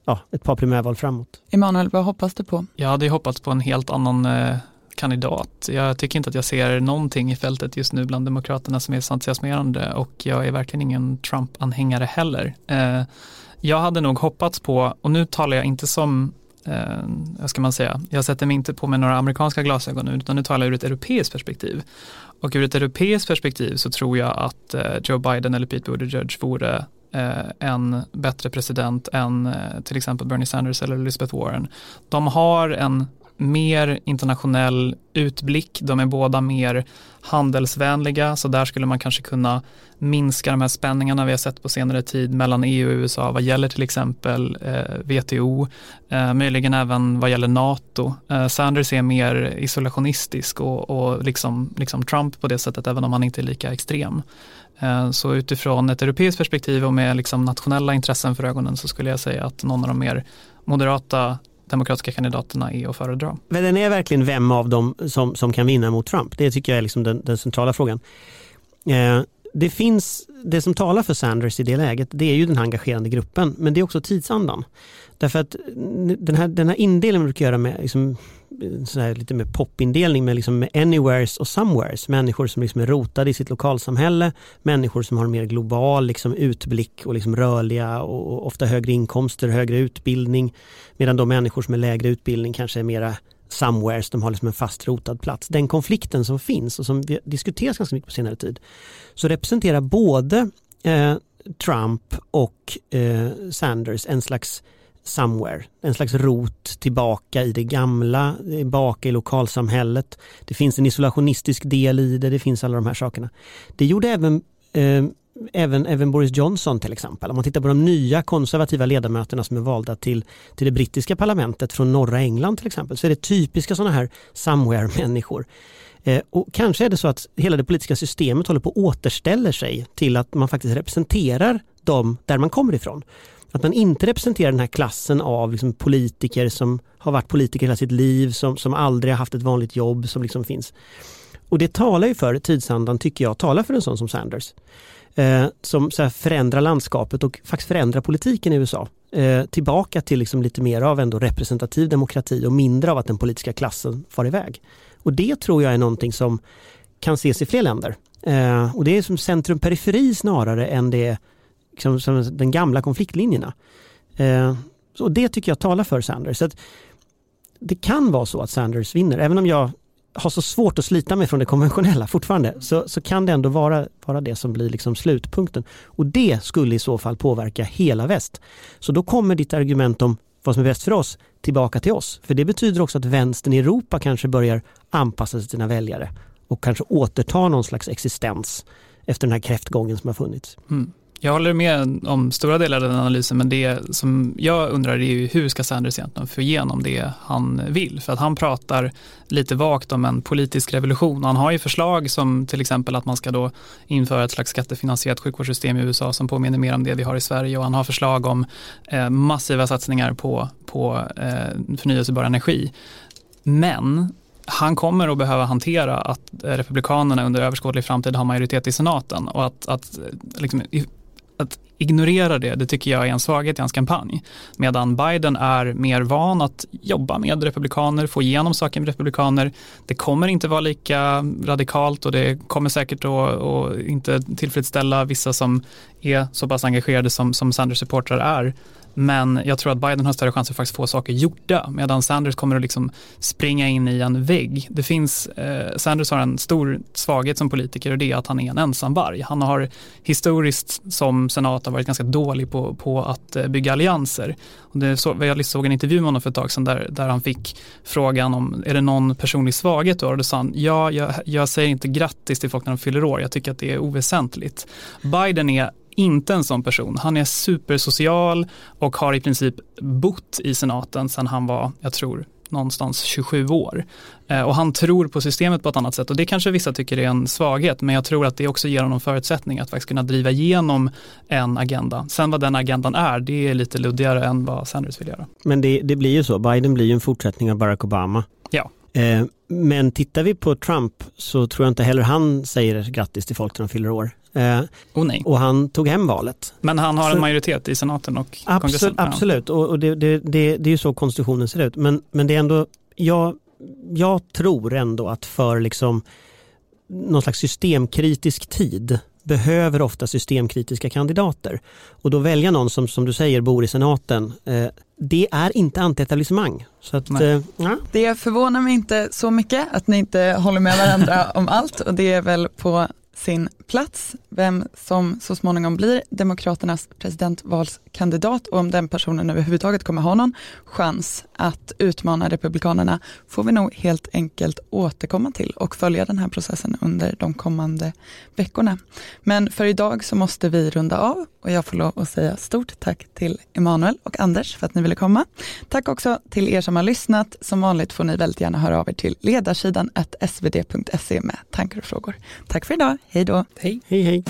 ja, 0.04 0.18
ett 0.30 0.42
par 0.42 0.56
primärval 0.56 0.96
framåt. 0.96 1.42
Emanuel, 1.50 1.88
vad 1.88 2.04
hoppas 2.04 2.34
du 2.34 2.44
på? 2.44 2.66
Jag 2.76 2.88
hade 2.88 3.08
hoppats 3.08 3.40
på 3.40 3.50
en 3.50 3.60
helt 3.60 3.90
annan 3.90 4.26
eh, 4.26 4.56
kandidat. 4.98 5.68
Jag 5.72 5.98
tycker 5.98 6.18
inte 6.18 6.28
att 6.28 6.34
jag 6.34 6.44
ser 6.44 6.80
någonting 6.80 7.32
i 7.32 7.36
fältet 7.36 7.76
just 7.76 7.92
nu 7.92 8.04
bland 8.04 8.26
demokraterna 8.26 8.80
som 8.80 8.94
är 8.94 9.12
entusiasmerande 9.12 9.92
och 9.92 10.12
jag 10.22 10.46
är 10.46 10.52
verkligen 10.52 10.82
ingen 10.82 11.18
Trump-anhängare 11.18 12.04
heller. 12.04 12.54
Eh, 12.66 13.02
jag 13.60 13.80
hade 13.80 14.00
nog 14.00 14.18
hoppats 14.18 14.60
på, 14.60 14.94
och 15.00 15.10
nu 15.10 15.24
talar 15.24 15.56
jag 15.56 15.66
inte 15.66 15.86
som 15.86 16.32
eh, 16.64 17.02
vad 17.38 17.50
ska 17.50 17.60
man 17.60 17.72
säga, 17.72 18.00
jag 18.10 18.24
sätter 18.24 18.46
mig 18.46 18.54
inte 18.54 18.74
på 18.74 18.86
med 18.86 19.00
några 19.00 19.16
amerikanska 19.16 19.62
glasögon 19.62 20.06
nu, 20.06 20.14
utan 20.14 20.36
nu 20.36 20.42
talar 20.42 20.66
jag 20.66 20.70
ur 20.70 20.74
ett 20.74 20.84
europeiskt 20.84 21.32
perspektiv. 21.32 21.82
Och 22.40 22.56
ur 22.56 22.62
ett 22.62 22.74
europeiskt 22.74 23.28
perspektiv 23.28 23.76
så 23.76 23.90
tror 23.90 24.18
jag 24.18 24.38
att 24.38 24.74
eh, 24.74 24.82
Joe 25.04 25.18
Biden 25.18 25.54
eller 25.54 25.66
Pete 25.66 25.90
Buttigieg 25.90 26.36
vore 26.40 26.84
eh, 27.12 27.30
en 27.58 28.02
bättre 28.12 28.50
president 28.50 29.08
än 29.12 29.46
eh, 29.46 29.80
till 29.84 29.96
exempel 29.96 30.26
Bernie 30.26 30.46
Sanders 30.46 30.82
eller 30.82 30.96
Elizabeth 30.96 31.34
Warren. 31.34 31.68
De 32.08 32.26
har 32.26 32.70
en 32.70 33.06
mer 33.38 34.00
internationell 34.04 34.96
utblick, 35.12 35.78
de 35.82 36.00
är 36.00 36.06
båda 36.06 36.40
mer 36.40 36.84
handelsvänliga, 37.20 38.36
så 38.36 38.48
där 38.48 38.64
skulle 38.64 38.86
man 38.86 38.98
kanske 38.98 39.22
kunna 39.22 39.62
minska 39.98 40.50
de 40.50 40.60
här 40.60 40.68
spänningarna 40.68 41.24
vi 41.24 41.30
har 41.30 41.38
sett 41.38 41.62
på 41.62 41.68
senare 41.68 42.02
tid 42.02 42.34
mellan 42.34 42.64
EU 42.64 42.88
och 42.88 42.92
USA 42.92 43.30
vad 43.32 43.42
gäller 43.42 43.68
till 43.68 43.82
exempel 43.82 44.58
eh, 44.60 44.98
WTO, 45.04 45.68
eh, 46.08 46.34
möjligen 46.34 46.74
även 46.74 47.20
vad 47.20 47.30
gäller 47.30 47.48
NATO. 47.48 48.14
Eh, 48.30 48.48
Sanders 48.48 48.92
är 48.92 49.02
mer 49.02 49.54
isolationistisk 49.58 50.60
och, 50.60 50.90
och 50.90 51.24
liksom, 51.24 51.74
liksom 51.76 52.02
Trump 52.02 52.40
på 52.40 52.48
det 52.48 52.58
sättet, 52.58 52.86
även 52.86 53.04
om 53.04 53.12
han 53.12 53.22
inte 53.22 53.40
är 53.40 53.42
lika 53.42 53.72
extrem. 53.72 54.22
Eh, 54.78 55.10
så 55.10 55.34
utifrån 55.34 55.90
ett 55.90 56.02
europeiskt 56.02 56.38
perspektiv 56.38 56.84
och 56.84 56.94
med 56.94 57.16
liksom 57.16 57.44
nationella 57.44 57.94
intressen 57.94 58.36
för 58.36 58.44
ögonen 58.44 58.76
så 58.76 58.88
skulle 58.88 59.10
jag 59.10 59.20
säga 59.20 59.44
att 59.44 59.62
någon 59.62 59.82
av 59.84 59.88
de 59.88 59.98
mer 59.98 60.24
moderata 60.64 61.38
demokratiska 61.70 62.12
kandidaterna 62.12 62.72
är 62.72 62.88
att 62.90 62.96
föredra. 62.96 63.36
Men 63.48 63.62
den 63.62 63.76
är 63.76 63.90
verkligen 63.90 64.24
vem 64.24 64.50
av 64.50 64.68
dem 64.68 64.94
som, 65.06 65.34
som 65.34 65.52
kan 65.52 65.66
vinna 65.66 65.90
mot 65.90 66.06
Trump? 66.06 66.38
Det 66.38 66.50
tycker 66.50 66.72
jag 66.72 66.78
är 66.78 66.82
liksom 66.82 67.02
den, 67.02 67.22
den 67.24 67.38
centrala 67.38 67.72
frågan. 67.72 68.00
Eh, 68.86 69.22
det 69.54 69.70
finns, 69.70 70.26
det 70.44 70.62
som 70.62 70.74
talar 70.74 71.02
för 71.02 71.14
Sanders 71.14 71.60
i 71.60 71.62
det 71.62 71.76
läget, 71.76 72.08
det 72.10 72.24
är 72.24 72.34
ju 72.34 72.46
den 72.46 72.56
här 72.56 72.62
engagerande 72.62 73.08
gruppen, 73.08 73.54
men 73.58 73.74
det 73.74 73.80
är 73.80 73.84
också 73.84 74.00
tidsandan. 74.00 74.64
Därför 75.18 75.38
att 75.38 75.56
den 76.18 76.34
här, 76.34 76.48
den 76.48 76.68
här 76.68 76.76
indelningen 76.76 77.26
brukar 77.26 77.44
göra 77.44 77.58
med 77.58 77.76
liksom, 77.80 78.16
sån 78.86 79.02
här 79.02 79.14
lite 79.14 79.34
mer 79.34 79.44
popindelning 79.44 80.24
med, 80.24 80.36
liksom 80.36 80.58
med 80.58 80.68
anywheres 80.74 81.36
och 81.36 81.48
somewheres. 81.48 82.08
Människor 82.08 82.46
som 82.46 82.62
liksom 82.62 82.80
är 82.80 82.86
rotade 82.86 83.30
i 83.30 83.34
sitt 83.34 83.50
lokalsamhälle, 83.50 84.32
människor 84.62 85.02
som 85.02 85.16
har 85.16 85.24
en 85.24 85.30
mer 85.30 85.44
global 85.44 86.06
liksom 86.06 86.34
utblick 86.34 87.06
och 87.06 87.14
liksom 87.14 87.36
rörliga 87.36 88.02
och 88.02 88.46
ofta 88.46 88.66
högre 88.66 88.92
inkomster, 88.92 89.48
högre 89.48 89.78
utbildning. 89.78 90.54
Medan 90.96 91.16
de 91.16 91.28
människor 91.28 91.62
som 91.62 91.74
är 91.74 91.78
lägre 91.78 92.08
utbildning 92.08 92.52
kanske 92.52 92.80
är 92.80 92.84
mera 92.84 93.14
somewheres, 93.48 94.10
de 94.10 94.22
har 94.22 94.30
liksom 94.30 94.48
en 94.48 94.54
fast 94.54 94.88
rotad 94.88 95.20
plats. 95.20 95.48
Den 95.48 95.68
konflikten 95.68 96.24
som 96.24 96.38
finns 96.38 96.78
och 96.78 96.86
som 96.86 97.02
vi 97.02 97.18
diskuteras 97.24 97.78
ganska 97.78 97.96
mycket 97.96 98.06
på 98.06 98.12
senare 98.12 98.36
tid, 98.36 98.60
så 99.14 99.28
representerar 99.28 99.80
både 99.80 100.50
eh, 100.82 101.16
Trump 101.64 102.14
och 102.30 102.78
eh, 102.90 103.28
Sanders 103.50 104.06
en 104.08 104.22
slags 104.22 104.62
somewhere, 105.04 105.64
en 105.82 105.94
slags 105.94 106.14
rot 106.14 106.64
tillbaka 106.80 107.44
i 107.44 107.52
det 107.52 107.64
gamla, 107.64 108.34
tillbaka 108.44 109.08
i 109.08 109.12
lokalsamhället. 109.12 110.18
Det 110.44 110.54
finns 110.54 110.78
en 110.78 110.86
isolationistisk 110.86 111.62
del 111.64 112.00
i 112.00 112.18
det, 112.18 112.30
det 112.30 112.38
finns 112.38 112.64
alla 112.64 112.74
de 112.74 112.86
här 112.86 112.94
sakerna. 112.94 113.30
Det 113.76 113.86
gjorde 113.86 114.08
även 114.08 114.42
eh, 114.72 115.04
Även, 115.52 115.86
även 115.86 116.10
Boris 116.10 116.36
Johnson 116.36 116.80
till 116.80 116.92
exempel. 116.92 117.30
Om 117.30 117.36
man 117.36 117.44
tittar 117.44 117.60
på 117.60 117.68
de 117.68 117.84
nya 117.84 118.22
konservativa 118.22 118.86
ledamöterna 118.86 119.44
som 119.44 119.56
är 119.56 119.60
valda 119.60 119.96
till, 119.96 120.24
till 120.56 120.64
det 120.64 120.70
brittiska 120.70 121.16
parlamentet 121.16 121.72
från 121.72 121.92
norra 121.92 122.20
England 122.20 122.56
till 122.56 122.66
exempel 122.66 122.96
så 122.96 123.06
är 123.06 123.08
det 123.08 123.22
typiska 123.22 123.74
sådana 123.74 123.94
här 123.94 124.10
somewhere-människor. 124.32 125.46
Eh, 126.04 126.22
och 126.30 126.48
kanske 126.52 126.84
är 126.84 126.88
det 126.88 126.96
så 126.96 127.08
att 127.08 127.26
hela 127.36 127.56
det 127.56 127.64
politiska 127.64 127.96
systemet 127.96 128.46
håller 128.46 128.60
på 128.60 128.70
att 128.70 128.76
återställa 128.76 129.52
sig 129.52 129.86
till 129.94 130.16
att 130.16 130.34
man 130.34 130.48
faktiskt 130.48 130.76
representerar 130.76 131.60
dem 131.82 132.16
där 132.24 132.38
man 132.38 132.50
kommer 132.50 132.74
ifrån. 132.74 133.02
Att 133.52 133.62
man 133.62 133.72
inte 133.72 134.06
representerar 134.06 134.50
den 134.50 134.60
här 134.60 134.66
klassen 134.66 135.20
av 135.20 135.52
liksom 135.52 135.72
politiker 135.72 136.48
som 136.48 136.80
har 136.98 137.12
varit 137.12 137.28
politiker 137.28 137.66
hela 137.66 137.76
sitt 137.76 137.92
liv, 137.92 138.30
som, 138.30 138.56
som 138.56 138.74
aldrig 138.74 139.12
har 139.12 139.18
haft 139.18 139.34
ett 139.34 139.42
vanligt 139.42 139.76
jobb 139.76 140.08
som 140.08 140.22
liksom 140.22 140.44
finns. 140.44 140.72
Och 141.48 141.58
det 141.58 141.72
talar 141.72 142.08
ju 142.08 142.14
för 142.14 142.38
tidsandan, 142.38 142.98
tycker 142.98 143.24
jag, 143.24 143.38
talar 143.38 143.62
för 143.62 143.74
en 143.74 143.82
sån 143.82 143.98
som 143.98 144.08
Sanders. 144.08 144.54
Eh, 145.14 145.46
som 145.62 145.90
så 145.90 146.10
förändrar 146.10 146.60
landskapet 146.60 147.24
och 147.24 147.40
faktiskt 147.44 147.68
förändrar 147.68 148.00
politiken 148.00 148.52
i 148.52 148.56
USA. 148.56 148.88
Eh, 149.12 149.44
tillbaka 149.44 150.00
till 150.00 150.18
liksom 150.18 150.42
lite 150.42 150.62
mer 150.62 150.82
av 150.82 151.00
ändå 151.00 151.18
representativ 151.18 151.88
demokrati 151.88 152.46
och 152.46 152.52
mindre 152.52 152.90
av 152.90 152.98
att 152.98 153.06
den 153.06 153.18
politiska 153.18 153.52
klassen 153.52 154.04
far 154.08 154.26
iväg. 154.26 154.62
Och 155.02 155.12
det 155.12 155.40
tror 155.40 155.62
jag 155.62 155.74
är 155.74 155.78
någonting 155.78 156.12
som 156.12 156.38
kan 157.00 157.14
ses 157.14 157.42
i 157.42 157.46
fler 157.46 157.62
länder. 157.62 157.96
Eh, 158.22 158.76
och 158.76 158.84
det 158.84 158.98
är 158.98 159.02
som 159.02 159.18
centrum-periferi 159.18 160.14
snarare 160.14 160.66
än 160.66 160.90
det 160.90 161.18
liksom, 161.78 162.00
som 162.00 162.36
den 162.36 162.50
gamla 162.50 162.82
konfliktlinjerna. 162.82 163.52
Eh, 164.16 164.56
så 164.94 165.08
det 165.08 165.28
tycker 165.28 165.50
jag 165.50 165.58
talar 165.58 165.84
för 165.84 166.00
Sanders. 166.00 166.38
Så 166.38 166.48
det 167.60 167.74
kan 167.74 168.12
vara 168.12 168.26
så 168.26 168.40
att 168.40 168.50
Sanders 168.50 168.94
vinner, 168.94 169.18
även 169.18 169.38
om 169.38 169.46
jag 169.46 169.70
har 170.12 170.30
så 170.30 170.42
svårt 170.42 170.78
att 170.78 170.84
slita 170.84 171.16
mig 171.16 171.26
från 171.26 171.40
det 171.40 171.46
konventionella 171.46 172.06
fortfarande 172.06 172.54
så, 172.60 172.88
så 172.88 173.00
kan 173.00 173.26
det 173.26 173.32
ändå 173.32 173.48
vara, 173.48 173.88
vara 174.06 174.20
det 174.20 174.36
som 174.36 174.52
blir 174.52 174.68
liksom 174.68 174.96
slutpunkten. 174.96 175.64
Och 175.84 176.06
det 176.06 176.44
skulle 176.44 176.74
i 176.74 176.78
så 176.78 176.98
fall 176.98 177.16
påverka 177.16 177.64
hela 177.64 178.06
väst. 178.06 178.40
Så 178.78 178.92
då 178.92 179.02
kommer 179.02 179.34
ditt 179.34 179.54
argument 179.54 180.02
om 180.02 180.16
vad 180.44 180.54
som 180.54 180.64
är 180.64 180.68
bäst 180.68 180.82
för 180.82 180.92
oss 180.92 181.18
tillbaka 181.40 181.80
till 181.80 181.92
oss. 181.92 182.20
För 182.22 182.34
det 182.34 182.44
betyder 182.44 182.80
också 182.80 182.98
att 182.98 183.04
vänstern 183.04 183.52
i 183.52 183.58
Europa 183.58 183.98
kanske 183.98 184.28
börjar 184.28 184.62
anpassa 184.90 185.30
sig 185.30 185.40
till 185.40 185.50
sina 185.50 185.66
väljare 185.66 186.10
och 186.48 186.62
kanske 186.62 186.84
återta 186.88 187.48
någon 187.48 187.64
slags 187.64 187.88
existens 187.88 188.64
efter 189.06 189.26
den 189.26 189.32
här 189.32 189.40
kräftgången 189.40 189.96
som 189.96 190.08
har 190.08 190.14
funnits. 190.14 190.56
Mm. 190.70 190.92
Jag 191.20 191.32
håller 191.32 191.52
med 191.52 192.06
om 192.06 192.32
stora 192.32 192.58
delar 192.58 192.76
av 192.76 192.82
den 192.82 193.00
analysen 193.00 193.36
men 193.36 193.48
det 193.48 193.96
som 193.96 194.34
jag 194.38 194.70
undrar 194.70 194.92
är 194.92 194.98
ju 194.98 195.26
hur 195.26 195.48
ska 195.48 195.64
Sanders 195.64 195.98
egentligen 195.98 196.26
få 196.26 196.40
igenom 196.40 196.82
det 196.82 197.12
han 197.20 197.62
vill? 197.68 198.00
För 198.00 198.12
att 198.12 198.18
han 198.18 198.36
pratar 198.36 198.92
lite 199.28 199.54
vagt 199.54 199.92
om 199.92 200.04
en 200.04 200.22
politisk 200.22 200.74
revolution. 200.74 201.24
Han 201.24 201.36
har 201.36 201.50
ju 201.50 201.58
förslag 201.58 202.10
som 202.10 202.46
till 202.46 202.60
exempel 202.60 202.96
att 202.96 203.04
man 203.04 203.16
ska 203.16 203.30
då 203.30 203.50
införa 203.86 204.24
ett 204.24 204.30
slags 204.30 204.50
skattefinansierat 204.50 205.20
sjukvårdssystem 205.20 205.76
i 205.76 205.80
USA 205.80 206.12
som 206.12 206.28
påminner 206.28 206.58
mer 206.58 206.74
om 206.74 206.84
det 206.84 206.94
vi 206.94 207.02
har 207.02 207.16
i 207.16 207.20
Sverige 207.20 207.58
och 207.58 207.64
han 207.64 207.74
har 207.74 207.84
förslag 207.84 208.26
om 208.26 208.46
eh, 208.88 209.10
massiva 209.10 209.66
satsningar 209.66 210.12
på, 210.12 210.48
på 210.66 211.02
eh, 211.16 211.76
förnyelsebar 211.78 212.24
energi. 212.24 212.72
Men 213.42 214.12
han 214.46 214.76
kommer 214.76 215.08
att 215.08 215.18
behöva 215.18 215.44
hantera 215.44 215.98
att 215.98 216.44
eh, 216.44 216.50
Republikanerna 216.50 217.24
under 217.24 217.42
överskådlig 217.42 217.84
framtid 217.84 218.16
har 218.16 218.24
majoritet 218.24 218.66
i 218.66 218.72
senaten 218.72 219.28
och 219.28 219.46
att, 219.46 219.68
att 219.68 219.98
eh, 219.98 220.40
liksom, 220.40 220.62
att 221.38 221.58
ignorera 221.78 222.38
det, 222.38 222.54
det 222.54 222.66
tycker 222.66 222.90
jag 222.90 223.08
är 223.08 223.12
en 223.12 223.20
svaghet 223.20 223.58
i 223.58 223.62
hans 223.62 223.72
kampanj. 223.72 224.22
Medan 224.56 224.96
Biden 224.96 225.36
är 225.36 225.72
mer 225.72 226.00
van 226.02 226.42
att 226.42 226.64
jobba 226.70 227.18
med 227.18 227.42
republikaner, 227.42 228.06
få 228.06 228.22
igenom 228.22 228.54
saker 228.54 228.80
med 228.80 228.86
republikaner. 228.86 229.52
Det 229.86 229.94
kommer 229.94 230.28
inte 230.28 230.48
vara 230.48 230.60
lika 230.60 231.24
radikalt 231.44 232.06
och 232.06 232.12
det 232.12 232.48
kommer 232.48 232.70
säkert 232.70 233.04
att, 233.04 233.80
inte 233.86 234.20
tillfredsställa 234.20 235.04
vissa 235.04 235.32
som 235.32 235.62
är 236.00 236.26
så 236.32 236.48
pass 236.48 236.64
engagerade 236.64 237.10
som, 237.10 237.34
som 237.34 237.52
Sanders 237.52 237.78
supportrar 237.78 238.18
är. 238.18 238.54
Men 239.00 239.40
jag 239.44 239.58
tror 239.58 239.72
att 239.72 239.78
Biden 239.78 240.06
har 240.06 240.12
större 240.12 240.32
chans 240.32 240.50
att 240.50 240.56
faktiskt 240.56 240.76
få 240.76 240.86
saker 240.86 241.12
gjorda 241.12 241.70
medan 241.70 242.02
Sanders 242.02 242.34
kommer 242.34 242.56
att 242.56 242.62
liksom 242.62 242.90
springa 243.18 243.68
in 243.68 243.88
i 243.88 244.00
en 244.00 244.24
vägg. 244.24 244.66
Det 244.70 244.82
finns, 244.82 245.26
eh, 245.26 245.76
Sanders 245.76 246.10
har 246.10 246.18
en 246.18 246.38
stor 246.38 246.80
svaghet 246.92 247.38
som 247.38 247.50
politiker 247.50 247.90
och 247.90 247.98
det 247.98 248.12
är 248.12 248.16
att 248.16 248.26
han 248.26 248.40
är 248.40 248.50
en 248.50 248.58
ensamvarg. 248.58 249.20
Han 249.20 249.42
har 249.42 249.68
historiskt 250.02 250.92
som 250.92 251.28
senator 251.28 251.70
varit 251.70 251.86
ganska 251.86 252.04
dålig 252.04 252.50
på, 252.50 252.74
på 252.74 253.02
att 253.02 253.36
eh, 253.36 253.46
bygga 253.46 253.72
allianser. 253.72 254.36
Och 254.60 254.78
det 254.78 254.96
så, 254.96 255.16
jag 255.20 255.46
såg 255.46 255.66
en 255.66 255.72
intervju 255.72 255.96
med 255.96 256.04
honom 256.04 256.22
för 256.22 256.30
ett 256.30 256.36
tag 256.36 256.50
sedan 256.50 256.64
där, 256.64 256.86
där 256.90 257.08
han 257.08 257.20
fick 257.20 257.56
frågan 257.84 258.34
om 258.34 258.62
är 258.66 258.74
det 258.74 258.80
någon 258.80 259.14
personlig 259.14 259.54
svaghet 259.54 259.98
du 259.98 260.06
har? 260.06 260.12
Och 260.12 260.18
då 260.18 260.24
sa 260.24 260.36
han 260.36 260.52
ja, 260.54 260.90
jag, 260.90 261.14
jag 261.24 261.48
säger 261.48 261.68
inte 261.68 261.88
grattis 261.88 262.40
till 262.40 262.50
folk 262.50 262.66
när 262.66 262.72
de 262.72 262.78
fyller 262.78 263.04
år. 263.04 263.20
Jag 263.20 263.30
tycker 263.32 263.50
att 263.50 263.58
det 263.58 263.72
är 263.72 263.78
oväsentligt. 263.78 264.66
Biden 265.02 265.50
är 265.50 265.70
inte 265.98 266.34
en 266.34 266.44
sån 266.44 266.62
person. 266.62 266.96
Han 266.98 267.16
är 267.16 267.24
supersocial 267.24 268.46
och 268.78 268.96
har 268.96 269.14
i 269.14 269.20
princip 269.20 269.54
bott 269.80 270.40
i 270.44 270.54
senaten 270.54 271.08
sedan 271.08 271.26
han 271.26 271.46
var, 271.46 271.72
jag 271.80 271.92
tror, 271.92 272.24
någonstans 272.48 273.02
27 273.02 273.46
år. 273.46 273.84
Eh, 274.28 274.42
och 274.42 274.54
han 274.54 274.72
tror 274.72 275.08
på 275.08 275.20
systemet 275.20 275.62
på 275.62 275.68
ett 275.68 275.76
annat 275.76 275.94
sätt 275.94 276.10
och 276.10 276.16
det 276.16 276.26
kanske 276.26 276.50
vissa 276.50 276.72
tycker 276.72 276.98
är 276.98 277.06
en 277.06 277.26
svaghet 277.26 277.80
men 277.80 277.94
jag 277.94 278.04
tror 278.04 278.26
att 278.26 278.36
det 278.36 278.48
också 278.48 278.68
ger 278.68 278.82
honom 278.82 279.00
förutsättningar 279.00 279.62
att 279.62 279.70
faktiskt 279.70 279.88
kunna 279.88 280.02
driva 280.02 280.30
igenom 280.30 280.90
en 281.28 281.58
agenda. 281.58 282.06
Sen 282.08 282.30
vad 282.30 282.40
den 282.40 282.54
agendan 282.54 282.94
är, 282.94 283.20
det 283.20 283.48
är 283.48 283.54
lite 283.54 283.78
luddigare 283.78 284.24
än 284.24 284.44
vad 284.44 284.68
Sanders 284.68 285.00
vill 285.00 285.08
göra. 285.08 285.26
Men 285.44 285.60
det, 285.60 285.80
det 285.84 285.96
blir 285.96 286.10
ju 286.10 286.24
så, 286.24 286.38
Biden 286.38 286.74
blir 286.74 286.84
ju 286.84 286.92
en 286.92 287.00
fortsättning 287.00 287.50
av 287.50 287.56
Barack 287.56 287.84
Obama. 287.84 288.24
Ja. 288.50 288.70
Eh, 288.92 289.24
men 289.48 289.92
tittar 289.92 290.22
vi 290.22 290.34
på 290.34 290.56
Trump 290.56 290.92
så 291.16 291.46
tror 291.46 291.66
jag 291.66 291.70
inte 291.70 291.82
heller 291.82 292.02
han 292.02 292.46
säger 292.46 292.90
grattis 292.90 293.26
till 293.26 293.36
folk 293.36 293.58
när 293.58 293.64
de 293.64 293.68
fyller 293.68 293.90
år. 293.90 294.10
Eh, 294.38 294.60
oh, 294.94 295.04
nej. 295.04 295.22
Och 295.24 295.38
han 295.38 295.68
tog 295.68 295.88
hem 295.88 296.06
valet. 296.06 296.54
Men 296.60 296.78
han 296.78 296.98
har 296.98 297.10
så, 297.10 297.14
en 297.14 297.20
majoritet 297.20 297.68
i 297.68 297.74
senaten 297.74 298.18
och 298.18 298.38
absolut, 298.44 298.80
kongressen? 298.80 298.94
Absolut, 298.96 299.50
och, 299.50 299.68
och 299.68 299.78
det, 299.78 299.94
det, 299.94 300.18
det, 300.18 300.56
det, 300.56 300.70
är 300.70 300.72
ju 300.72 300.78
så 300.78 300.94
konstitutionen 300.94 301.48
ser 301.48 301.60
ut. 301.60 301.76
Men, 301.76 302.02
men 302.10 302.26
det 302.26 302.34
är 302.34 302.38
ändå, 302.38 302.66
jag, 302.96 303.36
jag 303.90 304.20
tror 304.32 304.74
ändå 304.74 305.08
att 305.08 305.26
för 305.26 305.60
liksom 305.60 306.02
någon 306.88 307.22
slags 307.22 307.38
systemkritisk 307.38 308.46
tid 308.46 308.98
behöver 309.22 309.82
ofta 309.82 310.06
systemkritiska 310.06 310.90
kandidater. 310.90 311.60
Och 312.02 312.10
då 312.10 312.18
välja 312.18 312.50
någon 312.50 312.70
som, 312.70 312.88
som 312.88 313.04
du 313.04 313.12
säger, 313.12 313.40
bor 313.40 313.64
i 313.64 313.68
senaten, 313.68 314.32
eh, 314.44 314.66
det 315.00 315.26
är 315.30 315.56
inte 315.56 315.80
antietablissemang. 315.80 316.66
Så 316.80 316.96
att, 316.96 317.10
eh, 317.10 317.40
ja. 317.56 317.76
Det 317.92 318.18
förvånar 318.18 318.60
mig 318.60 318.74
inte 318.74 319.08
så 319.10 319.30
mycket 319.30 319.68
att 319.72 319.86
ni 319.86 319.98
inte 319.98 320.36
håller 320.38 320.60
med 320.60 320.78
varandra 320.78 321.30
om 321.34 321.48
allt 321.48 321.80
och 321.80 321.94
det 321.94 322.12
är 322.12 322.22
väl 322.22 322.48
på 322.48 322.86
sin 323.16 323.48
plats 323.66 324.16
vem 324.30 324.64
som 324.74 325.20
så 325.20 325.36
småningom 325.36 325.76
blir 325.76 326.02
Demokraternas 326.10 326.88
presidentvalskandidat 326.98 328.46
och 328.46 328.58
om 328.58 328.70
den 328.70 328.88
personen 328.88 329.30
överhuvudtaget 329.30 329.84
kommer 329.84 330.02
ha 330.02 330.14
någon 330.14 330.34
chans 330.64 331.24
att 331.36 331.72
utmana 331.78 332.28
Republikanerna 332.28 333.00
får 333.28 333.44
vi 333.44 333.52
nog 333.52 333.74
helt 333.74 334.08
enkelt 334.12 334.60
återkomma 334.70 335.30
till 335.30 335.50
och 335.50 335.76
följa 335.76 336.04
den 336.04 336.18
här 336.18 336.28
processen 336.28 336.76
under 336.80 337.16
de 337.18 337.34
kommande 337.34 337.92
veckorna. 338.36 338.78
Men 339.22 339.50
för 339.50 339.64
idag 339.64 340.04
så 340.04 340.16
måste 340.16 340.48
vi 340.48 340.70
runda 340.70 340.98
av 340.98 341.26
och 341.42 341.50
jag 341.50 341.64
får 341.64 341.76
lov 341.76 341.92
att 341.96 342.08
säga 342.08 342.36
stort 342.36 342.80
tack 342.80 343.06
till 343.14 343.38
Emanuel 343.52 343.98
och 344.02 344.20
Anders 344.20 344.56
för 344.56 344.66
att 344.66 344.74
ni 344.74 344.82
ville 344.82 344.94
komma. 344.94 345.24
Tack 345.68 345.88
också 345.88 346.18
till 346.30 346.48
er 346.48 346.60
som 346.60 346.76
har 346.76 346.82
lyssnat. 346.82 347.36
Som 347.40 347.60
vanligt 347.60 347.92
får 347.92 348.04
ni 348.04 348.16
väldigt 348.16 348.40
gärna 348.40 348.58
höra 348.58 348.80
av 348.80 348.88
er 348.88 348.92
till 348.92 349.16
ledarsidan 349.20 349.90
svd.se 350.28 351.20
med 351.20 351.36
tankar 351.50 351.78
och 351.78 351.84
frågor. 351.84 352.16
Tack 352.46 352.64
för 352.64 352.74
idag. 352.74 352.98
Hej 353.08 353.24
då. 353.24 353.44
Hej. 353.58 353.80
Hej, 353.86 354.02
hej. 354.02 354.24